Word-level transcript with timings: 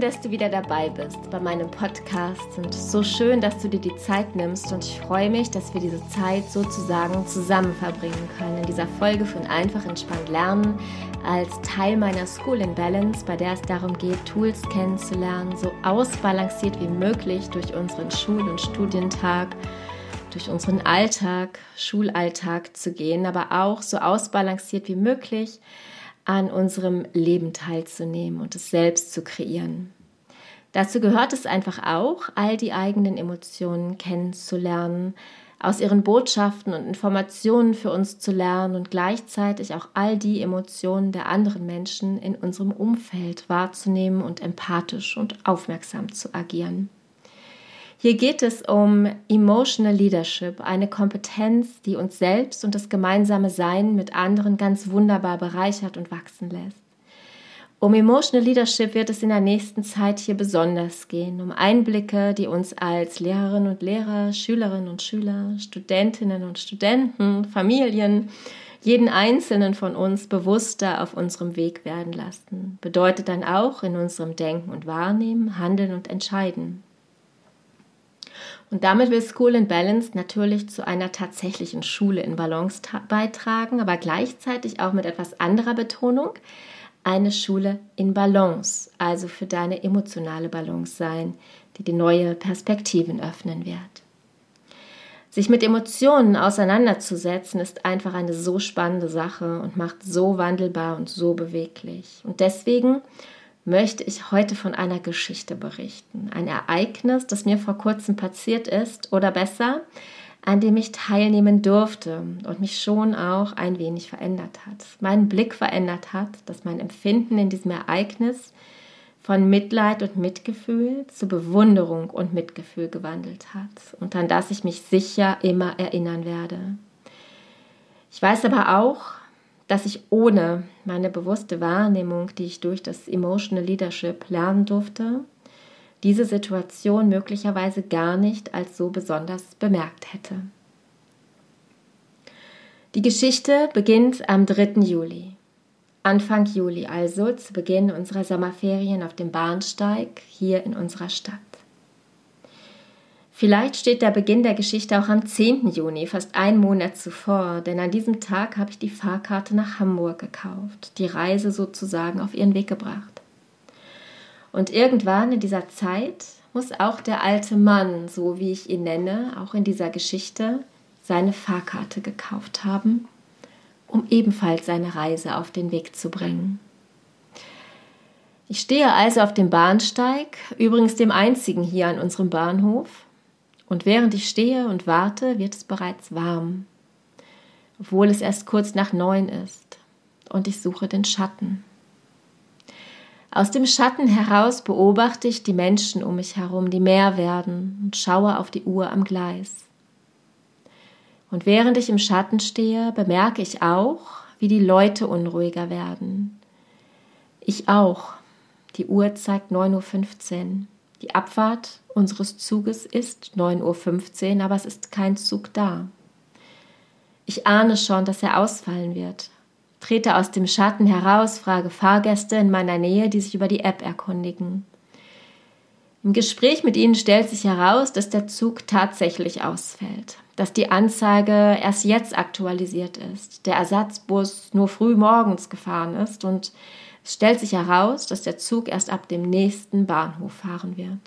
dass 0.00 0.20
du 0.20 0.30
wieder 0.30 0.48
dabei 0.48 0.88
bist 0.88 1.18
bei 1.30 1.38
meinem 1.38 1.70
Podcast. 1.70 2.56
Und 2.56 2.72
so 2.72 3.02
schön, 3.02 3.40
dass 3.40 3.58
du 3.58 3.68
dir 3.68 3.80
die 3.80 3.94
Zeit 3.96 4.34
nimmst. 4.34 4.72
Und 4.72 4.84
ich 4.84 5.00
freue 5.00 5.28
mich, 5.28 5.50
dass 5.50 5.72
wir 5.74 5.80
diese 5.80 6.06
Zeit 6.08 6.50
sozusagen 6.50 7.26
zusammen 7.26 7.74
verbringen 7.74 8.28
können 8.38 8.58
in 8.58 8.66
dieser 8.66 8.86
Folge 8.98 9.26
von 9.26 9.46
Einfach 9.46 9.84
entspannt 9.86 10.28
lernen 10.28 10.78
als 11.24 11.60
Teil 11.62 11.96
meiner 11.96 12.26
School 12.26 12.60
in 12.60 12.74
Balance, 12.74 13.24
bei 13.24 13.36
der 13.36 13.52
es 13.52 13.62
darum 13.62 13.96
geht, 13.98 14.24
Tools 14.24 14.62
kennenzulernen, 14.70 15.54
so 15.56 15.70
ausbalanciert 15.82 16.80
wie 16.80 16.88
möglich 16.88 17.48
durch 17.50 17.74
unseren 17.74 18.10
Schul- 18.10 18.48
und 18.48 18.60
Studientag 18.60 19.54
durch 20.30 20.48
unseren 20.48 20.80
Alltag, 20.82 21.58
Schulalltag 21.76 22.76
zu 22.76 22.92
gehen, 22.92 23.26
aber 23.26 23.48
auch 23.50 23.82
so 23.82 23.98
ausbalanciert 23.98 24.88
wie 24.88 24.96
möglich 24.96 25.60
an 26.24 26.50
unserem 26.50 27.06
Leben 27.12 27.52
teilzunehmen 27.52 28.40
und 28.40 28.54
es 28.54 28.70
selbst 28.70 29.12
zu 29.12 29.22
kreieren. 29.22 29.92
Dazu 30.72 31.00
gehört 31.00 31.32
es 31.32 31.46
einfach 31.46 31.82
auch, 31.84 32.28
all 32.36 32.56
die 32.56 32.72
eigenen 32.72 33.16
Emotionen 33.16 33.98
kennenzulernen, 33.98 35.14
aus 35.58 35.80
ihren 35.80 36.02
Botschaften 36.02 36.72
und 36.72 36.86
Informationen 36.86 37.74
für 37.74 37.92
uns 37.92 38.18
zu 38.18 38.32
lernen 38.32 38.76
und 38.76 38.90
gleichzeitig 38.90 39.74
auch 39.74 39.88
all 39.92 40.16
die 40.16 40.40
Emotionen 40.40 41.12
der 41.12 41.26
anderen 41.26 41.66
Menschen 41.66 42.18
in 42.18 42.34
unserem 42.34 42.70
Umfeld 42.70 43.48
wahrzunehmen 43.48 44.22
und 44.22 44.40
empathisch 44.40 45.18
und 45.18 45.36
aufmerksam 45.44 46.12
zu 46.12 46.34
agieren. 46.34 46.88
Hier 48.02 48.16
geht 48.16 48.42
es 48.42 48.62
um 48.62 49.06
Emotional 49.28 49.92
Leadership, 49.92 50.62
eine 50.62 50.88
Kompetenz, 50.88 51.82
die 51.82 51.96
uns 51.96 52.18
selbst 52.18 52.64
und 52.64 52.74
das 52.74 52.88
gemeinsame 52.88 53.50
Sein 53.50 53.94
mit 53.94 54.16
anderen 54.16 54.56
ganz 54.56 54.88
wunderbar 54.88 55.36
bereichert 55.36 55.98
und 55.98 56.10
wachsen 56.10 56.48
lässt. 56.48 56.80
Um 57.78 57.92
Emotional 57.92 58.42
Leadership 58.42 58.94
wird 58.94 59.10
es 59.10 59.22
in 59.22 59.28
der 59.28 59.42
nächsten 59.42 59.84
Zeit 59.84 60.18
hier 60.18 60.34
besonders 60.34 61.08
gehen, 61.08 61.42
um 61.42 61.52
Einblicke, 61.52 62.32
die 62.32 62.46
uns 62.46 62.72
als 62.72 63.20
Lehrerinnen 63.20 63.70
und 63.70 63.82
Lehrer, 63.82 64.32
Schülerinnen 64.32 64.88
und 64.88 65.02
Schüler, 65.02 65.58
Studentinnen 65.58 66.42
und 66.42 66.58
Studenten, 66.58 67.44
Familien, 67.44 68.30
jeden 68.80 69.10
einzelnen 69.10 69.74
von 69.74 69.94
uns 69.94 70.26
bewusster 70.26 71.02
auf 71.02 71.12
unserem 71.12 71.54
Weg 71.54 71.84
werden 71.84 72.14
lassen. 72.14 72.78
Bedeutet 72.80 73.28
dann 73.28 73.44
auch 73.44 73.82
in 73.82 73.94
unserem 73.94 74.36
Denken 74.36 74.70
und 74.70 74.86
Wahrnehmen, 74.86 75.58
Handeln 75.58 75.92
und 75.92 76.08
Entscheiden. 76.08 76.82
Und 78.70 78.84
damit 78.84 79.10
will 79.10 79.20
School 79.20 79.56
in 79.56 79.66
Balance 79.66 80.12
natürlich 80.14 80.68
zu 80.68 80.86
einer 80.86 81.10
tatsächlichen 81.10 81.82
Schule 81.82 82.22
in 82.22 82.36
Balance 82.36 82.82
beitragen, 83.08 83.80
aber 83.80 83.96
gleichzeitig 83.96 84.78
auch 84.78 84.92
mit 84.92 85.06
etwas 85.06 85.40
anderer 85.40 85.74
Betonung 85.74 86.30
eine 87.02 87.32
Schule 87.32 87.80
in 87.96 88.14
Balance, 88.14 88.90
also 88.98 89.26
für 89.26 89.46
deine 89.46 89.82
emotionale 89.82 90.48
Balance 90.48 90.94
sein, 90.96 91.34
die 91.76 91.82
die 91.82 91.92
neue 91.92 92.34
Perspektiven 92.34 93.20
öffnen 93.20 93.64
wird. 93.64 93.76
Sich 95.30 95.48
mit 95.48 95.62
Emotionen 95.62 96.36
auseinanderzusetzen, 96.36 97.60
ist 97.60 97.84
einfach 97.84 98.14
eine 98.14 98.32
so 98.32 98.58
spannende 98.58 99.08
Sache 99.08 99.60
und 99.60 99.76
macht 99.76 100.02
so 100.02 100.38
wandelbar 100.38 100.96
und 100.96 101.08
so 101.08 101.34
beweglich. 101.34 102.20
Und 102.24 102.40
deswegen 102.40 103.00
möchte 103.70 104.02
ich 104.04 104.32
heute 104.32 104.54
von 104.54 104.74
einer 104.74 104.98
Geschichte 104.98 105.54
berichten. 105.54 106.28
Ein 106.34 106.48
Ereignis, 106.48 107.26
das 107.26 107.46
mir 107.46 107.56
vor 107.56 107.78
kurzem 107.78 108.16
passiert 108.16 108.68
ist 108.68 109.12
oder 109.12 109.30
besser, 109.30 109.80
an 110.44 110.60
dem 110.60 110.76
ich 110.76 110.92
teilnehmen 110.92 111.62
durfte 111.62 112.22
und 112.46 112.60
mich 112.60 112.82
schon 112.82 113.14
auch 113.14 113.52
ein 113.52 113.78
wenig 113.78 114.10
verändert 114.10 114.66
hat. 114.66 114.84
Meinen 115.00 115.28
Blick 115.28 115.54
verändert 115.54 116.12
hat, 116.12 116.28
dass 116.46 116.64
mein 116.64 116.80
Empfinden 116.80 117.38
in 117.38 117.48
diesem 117.48 117.70
Ereignis 117.70 118.52
von 119.22 119.48
Mitleid 119.48 120.02
und 120.02 120.16
Mitgefühl 120.16 121.06
zu 121.08 121.28
Bewunderung 121.28 122.10
und 122.10 122.34
Mitgefühl 122.34 122.88
gewandelt 122.88 123.54
hat 123.54 123.96
und 124.00 124.16
an 124.16 124.28
das 124.28 124.50
ich 124.50 124.64
mich 124.64 124.82
sicher 124.82 125.38
immer 125.42 125.78
erinnern 125.78 126.24
werde. 126.24 126.58
Ich 128.10 128.20
weiß 128.20 128.46
aber 128.46 128.78
auch, 128.78 129.02
dass 129.68 129.86
ich 129.86 130.02
ohne 130.10 130.64
meine 130.90 131.08
bewusste 131.08 131.60
Wahrnehmung, 131.60 132.34
die 132.36 132.46
ich 132.46 132.58
durch 132.58 132.82
das 132.82 133.06
Emotional 133.06 133.64
Leadership 133.64 134.28
lernen 134.28 134.64
durfte, 134.64 135.20
diese 136.02 136.24
Situation 136.24 137.08
möglicherweise 137.08 137.82
gar 137.82 138.16
nicht 138.16 138.54
als 138.54 138.76
so 138.76 138.88
besonders 138.88 139.54
bemerkt 139.54 140.12
hätte. 140.12 140.34
Die 142.96 143.02
Geschichte 143.02 143.68
beginnt 143.72 144.28
am 144.28 144.46
3. 144.46 144.80
Juli. 144.80 145.36
Anfang 146.02 146.46
Juli 146.46 146.86
also, 146.86 147.32
zu 147.34 147.52
Beginn 147.52 147.92
unserer 147.92 148.24
Sommerferien 148.24 149.04
auf 149.04 149.14
dem 149.14 149.30
Bahnsteig 149.30 150.20
hier 150.26 150.64
in 150.64 150.74
unserer 150.74 151.08
Stadt. 151.08 151.49
Vielleicht 153.40 153.76
steht 153.76 154.02
der 154.02 154.10
Beginn 154.10 154.42
der 154.42 154.52
Geschichte 154.52 155.00
auch 155.00 155.08
am 155.08 155.24
10. 155.24 155.70
Juni, 155.70 156.06
fast 156.06 156.34
einen 156.34 156.58
Monat 156.58 156.98
zuvor, 156.98 157.62
denn 157.62 157.80
an 157.80 157.90
diesem 157.90 158.20
Tag 158.20 158.58
habe 158.58 158.70
ich 158.70 158.78
die 158.78 158.90
Fahrkarte 158.90 159.56
nach 159.56 159.80
Hamburg 159.80 160.18
gekauft, 160.18 160.98
die 160.98 161.06
Reise 161.06 161.50
sozusagen 161.50 162.20
auf 162.20 162.34
ihren 162.34 162.52
Weg 162.52 162.66
gebracht. 162.66 163.22
Und 164.52 164.68
irgendwann 164.68 165.32
in 165.32 165.40
dieser 165.40 165.66
Zeit 165.70 166.26
muss 166.52 166.70
auch 166.78 167.00
der 167.00 167.24
alte 167.24 167.56
Mann, 167.56 168.08
so 168.08 168.38
wie 168.38 168.52
ich 168.52 168.68
ihn 168.68 168.82
nenne, 168.82 169.32
auch 169.42 169.54
in 169.54 169.64
dieser 169.64 169.88
Geschichte, 169.88 170.58
seine 171.02 171.32
Fahrkarte 171.32 172.02
gekauft 172.02 172.66
haben, 172.66 173.08
um 173.86 174.06
ebenfalls 174.10 174.66
seine 174.66 174.94
Reise 174.94 175.38
auf 175.38 175.50
den 175.50 175.72
Weg 175.72 175.96
zu 175.96 176.10
bringen. 176.10 176.60
Ich 178.48 178.60
stehe 178.60 178.92
also 178.92 179.22
auf 179.22 179.32
dem 179.32 179.48
Bahnsteig, 179.48 180.36
übrigens 180.58 180.96
dem 180.96 181.10
einzigen 181.10 181.62
hier 181.62 181.88
an 181.88 181.98
unserem 181.98 182.28
Bahnhof, 182.28 183.06
und 183.70 183.86
während 183.86 184.12
ich 184.14 184.28
stehe 184.28 184.66
und 184.66 184.86
warte, 184.86 185.38
wird 185.38 185.54
es 185.54 185.64
bereits 185.64 186.12
warm, 186.12 186.66
obwohl 187.78 188.08
es 188.08 188.20
erst 188.20 188.44
kurz 188.44 188.74
nach 188.74 188.92
neun 188.92 189.28
ist, 189.28 189.78
und 190.28 190.48
ich 190.48 190.60
suche 190.60 190.88
den 190.88 191.04
Schatten. 191.04 191.64
Aus 193.30 193.52
dem 193.52 193.64
Schatten 193.64 194.08
heraus 194.08 194.62
beobachte 194.62 195.28
ich 195.28 195.44
die 195.44 195.52
Menschen 195.52 196.02
um 196.02 196.16
mich 196.16 196.36
herum, 196.36 196.70
die 196.70 196.80
mehr 196.80 197.16
werden, 197.16 197.80
und 197.84 197.96
schaue 197.96 198.38
auf 198.38 198.50
die 198.50 198.64
Uhr 198.64 198.90
am 198.90 199.04
Gleis. 199.04 199.64
Und 201.30 201.46
während 201.46 201.76
ich 201.76 201.88
im 201.88 201.98
Schatten 201.98 202.40
stehe, 202.40 202.90
bemerke 202.90 203.40
ich 203.40 203.62
auch, 203.62 204.00
wie 204.40 204.48
die 204.48 204.58
Leute 204.58 205.06
unruhiger 205.06 205.70
werden. 205.70 206.40
Ich 207.40 207.68
auch. 207.68 208.14
Die 208.76 208.86
Uhr 208.86 209.14
zeigt 209.14 209.52
9.15 209.52 210.42
Uhr. 210.42 210.66
Die 211.02 211.14
Abfahrt 211.14 211.79
unseres 211.94 212.38
Zuges 212.38 212.86
ist 212.86 213.32
9.15 213.36 214.36
Uhr, 214.36 214.44
aber 214.44 214.54
es 214.54 214.66
ist 214.66 214.90
kein 214.90 215.16
Zug 215.16 215.52
da. 215.52 215.88
Ich 217.26 217.46
ahne 217.46 217.76
schon, 217.76 218.04
dass 218.04 218.22
er 218.22 218.38
ausfallen 218.38 218.94
wird. 218.94 219.30
Trete 219.80 220.16
aus 220.16 220.30
dem 220.30 220.46
Schatten 220.46 220.86
heraus, 220.86 221.38
frage 221.38 221.70
Fahrgäste 221.70 222.36
in 222.36 222.50
meiner 222.50 222.78
Nähe, 222.78 223.08
die 223.08 223.20
sich 223.20 223.34
über 223.34 223.48
die 223.48 223.60
App 223.60 223.82
erkundigen. 223.82 224.66
Im 226.02 226.12
Gespräch 226.12 226.64
mit 226.64 226.76
ihnen 226.76 226.94
stellt 226.94 227.28
sich 227.28 227.44
heraus, 227.44 227.92
dass 227.92 228.08
der 228.08 228.26
Zug 228.26 228.66
tatsächlich 228.66 229.42
ausfällt, 229.42 230.16
dass 230.36 230.52
die 230.52 230.70
Anzeige 230.70 231.58
erst 231.62 231.84
jetzt 231.84 232.16
aktualisiert 232.16 232.96
ist, 232.96 233.46
der 233.46 233.56
Ersatzbus 233.56 234.50
nur 234.54 234.68
früh 234.68 234.96
morgens 234.96 235.50
gefahren 235.50 235.96
ist 235.96 236.24
und 236.24 236.52
es 237.04 237.14
stellt 237.14 237.40
sich 237.40 237.52
heraus, 237.52 238.06
dass 238.06 238.22
der 238.22 238.38
Zug 238.38 238.68
erst 238.68 238.90
ab 238.90 239.08
dem 239.08 239.22
nächsten 239.22 239.86
Bahnhof 239.86 240.32
fahren 240.32 240.76
wird. 240.76 240.98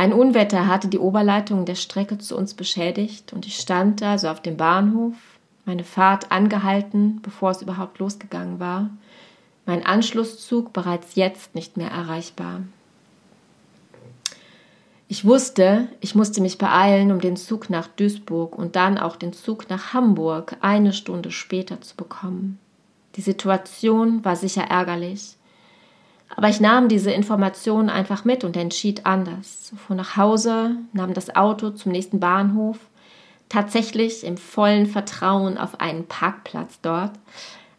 Ein 0.00 0.14
Unwetter 0.14 0.66
hatte 0.66 0.88
die 0.88 0.98
Oberleitung 0.98 1.66
der 1.66 1.74
Strecke 1.74 2.16
zu 2.16 2.34
uns 2.34 2.54
beschädigt 2.54 3.34
und 3.34 3.46
ich 3.46 3.58
stand 3.58 4.00
da 4.00 4.16
so 4.16 4.28
auf 4.28 4.40
dem 4.40 4.56
Bahnhof, 4.56 5.12
meine 5.66 5.84
Fahrt 5.84 6.32
angehalten, 6.32 7.20
bevor 7.20 7.50
es 7.50 7.60
überhaupt 7.60 7.98
losgegangen 7.98 8.58
war, 8.58 8.88
mein 9.66 9.84
Anschlusszug 9.84 10.72
bereits 10.72 11.16
jetzt 11.16 11.54
nicht 11.54 11.76
mehr 11.76 11.90
erreichbar. 11.90 12.62
Ich 15.06 15.26
wusste, 15.26 15.88
ich 16.00 16.14
musste 16.14 16.40
mich 16.40 16.56
beeilen, 16.56 17.12
um 17.12 17.20
den 17.20 17.36
Zug 17.36 17.68
nach 17.68 17.86
Duisburg 17.86 18.56
und 18.56 18.76
dann 18.76 18.96
auch 18.96 19.16
den 19.16 19.34
Zug 19.34 19.68
nach 19.68 19.92
Hamburg 19.92 20.56
eine 20.62 20.94
Stunde 20.94 21.30
später 21.30 21.82
zu 21.82 21.94
bekommen. 21.94 22.58
Die 23.16 23.20
Situation 23.20 24.24
war 24.24 24.36
sicher 24.36 24.62
ärgerlich. 24.62 25.36
Aber 26.36 26.48
ich 26.48 26.60
nahm 26.60 26.88
diese 26.88 27.10
Informationen 27.10 27.90
einfach 27.90 28.24
mit 28.24 28.44
und 28.44 28.56
entschied 28.56 29.04
anders. 29.04 29.72
Fuhr 29.86 29.96
nach 29.96 30.16
Hause, 30.16 30.76
nahm 30.92 31.12
das 31.14 31.34
Auto 31.34 31.70
zum 31.70 31.92
nächsten 31.92 32.20
Bahnhof, 32.20 32.78
tatsächlich 33.48 34.24
im 34.24 34.36
vollen 34.36 34.86
Vertrauen 34.86 35.58
auf 35.58 35.80
einen 35.80 36.06
Parkplatz 36.06 36.80
dort. 36.80 37.12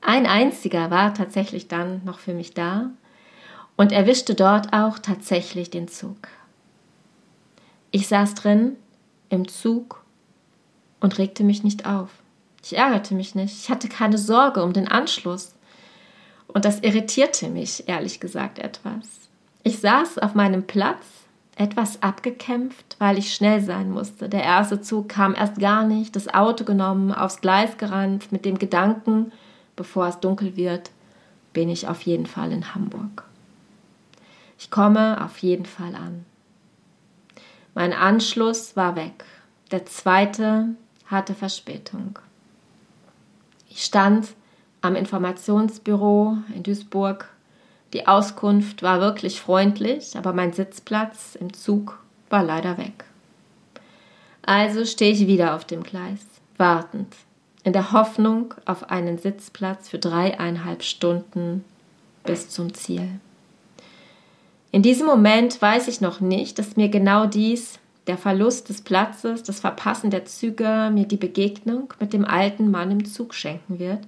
Ein 0.01 0.25
einziger 0.25 0.92
war 0.92 1.13
tatsächlich 1.13 1.68
dann 1.68 2.01
noch 2.03 2.19
für 2.19 2.33
mich 2.33 2.53
da 2.53 2.89
und 3.77 3.92
erwischte 3.92 4.36
dort 4.36 4.74
auch 4.74 5.00
tatsächlich 5.00 5.69
den 5.69 5.88
Zug. 5.88 6.27
Ich 7.92 8.07
saß 8.07 8.36
drin 8.36 8.77
im 9.30 9.48
Zug 9.48 10.03
und 11.00 11.18
regte 11.18 11.44
mich 11.44 11.63
nicht 11.63 11.86
auf. 11.86 12.09
Ich 12.63 12.77
ärgerte 12.77 13.15
mich 13.15 13.36
nicht. 13.36 13.57
Ich 13.57 13.69
hatte 13.69 13.89
keine 13.89 14.18
Sorge 14.18 14.63
um 14.63 14.74
den 14.74 14.88
Anschluss. 14.88 15.56
Und 16.53 16.65
das 16.65 16.80
irritierte 16.80 17.50
mich, 17.50 17.88
ehrlich 17.88 18.19
gesagt, 18.19 18.59
etwas. 18.59 19.30
Ich 19.63 19.80
saß 19.80 20.18
auf 20.18 20.33
meinem 20.33 20.68
Platz, 20.68 21.06
etwas 21.56 22.01
abgekämpft, 22.01 22.95
weil 23.00 23.18
ich 23.18 23.33
schnell 23.33 23.62
sein 23.62 23.92
musste. 23.92 24.30
Der 24.30 24.44
erste 24.44 24.81
Zug 24.81 25.09
kam 25.09 25.36
erst 25.36 25.59
gar 25.59 25.83
nicht, 25.86 26.15
das 26.15 26.33
Auto 26.33 26.63
genommen, 26.63 27.12
aufs 27.12 27.42
Gleis 27.42 27.77
gerannt, 27.77 28.31
mit 28.31 28.45
dem 28.45 28.57
Gedanken, 28.57 29.31
bevor 29.75 30.07
es 30.07 30.19
dunkel 30.19 30.56
wird, 30.56 30.92
bin 31.53 31.69
ich 31.69 31.88
auf 31.88 32.01
jeden 32.01 32.25
Fall 32.25 32.51
in 32.51 32.74
Hamburg. 32.74 33.24
Ich 34.57 34.71
komme 34.71 35.24
auf 35.24 35.38
jeden 35.39 35.65
Fall 35.65 35.95
an. 35.95 36.25
Mein 37.74 37.94
Anschluss 37.94 38.75
war 38.75 38.95
weg. 38.95 39.25
Der 39.71 39.86
zweite 39.86 40.75
hatte 41.06 41.33
Verspätung. 41.33 42.19
Ich 43.69 43.83
stand 43.83 44.27
am 44.81 44.95
Informationsbüro 44.95 46.37
in 46.55 46.63
Duisburg. 46.63 47.29
Die 47.93 48.07
Auskunft 48.07 48.83
war 48.83 48.99
wirklich 48.99 49.41
freundlich, 49.41 50.17
aber 50.17 50.33
mein 50.33 50.53
Sitzplatz 50.53 51.35
im 51.35 51.53
Zug 51.53 51.99
war 52.29 52.43
leider 52.43 52.77
weg. 52.77 53.05
Also 54.43 54.85
stehe 54.85 55.11
ich 55.11 55.27
wieder 55.27 55.55
auf 55.55 55.65
dem 55.65 55.83
Gleis, 55.83 56.25
wartend, 56.57 57.15
in 57.63 57.73
der 57.73 57.91
Hoffnung 57.91 58.53
auf 58.65 58.89
einen 58.89 59.17
Sitzplatz 59.17 59.89
für 59.89 59.99
dreieinhalb 59.99 60.83
Stunden 60.83 61.63
bis 62.23 62.49
zum 62.49 62.73
Ziel. 62.73 63.07
In 64.71 64.81
diesem 64.81 65.05
Moment 65.05 65.61
weiß 65.61 65.89
ich 65.89 66.01
noch 66.01 66.21
nicht, 66.21 66.57
dass 66.57 66.77
mir 66.77 66.89
genau 66.89 67.25
dies, 67.25 67.77
der 68.07 68.17
Verlust 68.17 68.69
des 68.69 68.81
Platzes, 68.81 69.43
das 69.43 69.59
Verpassen 69.59 70.09
der 70.09 70.25
Züge, 70.25 70.89
mir 70.93 71.05
die 71.05 71.17
Begegnung 71.17 71.93
mit 71.99 72.13
dem 72.13 72.25
alten 72.25 72.71
Mann 72.71 72.89
im 72.89 73.05
Zug 73.05 73.35
schenken 73.35 73.79
wird. 73.79 73.99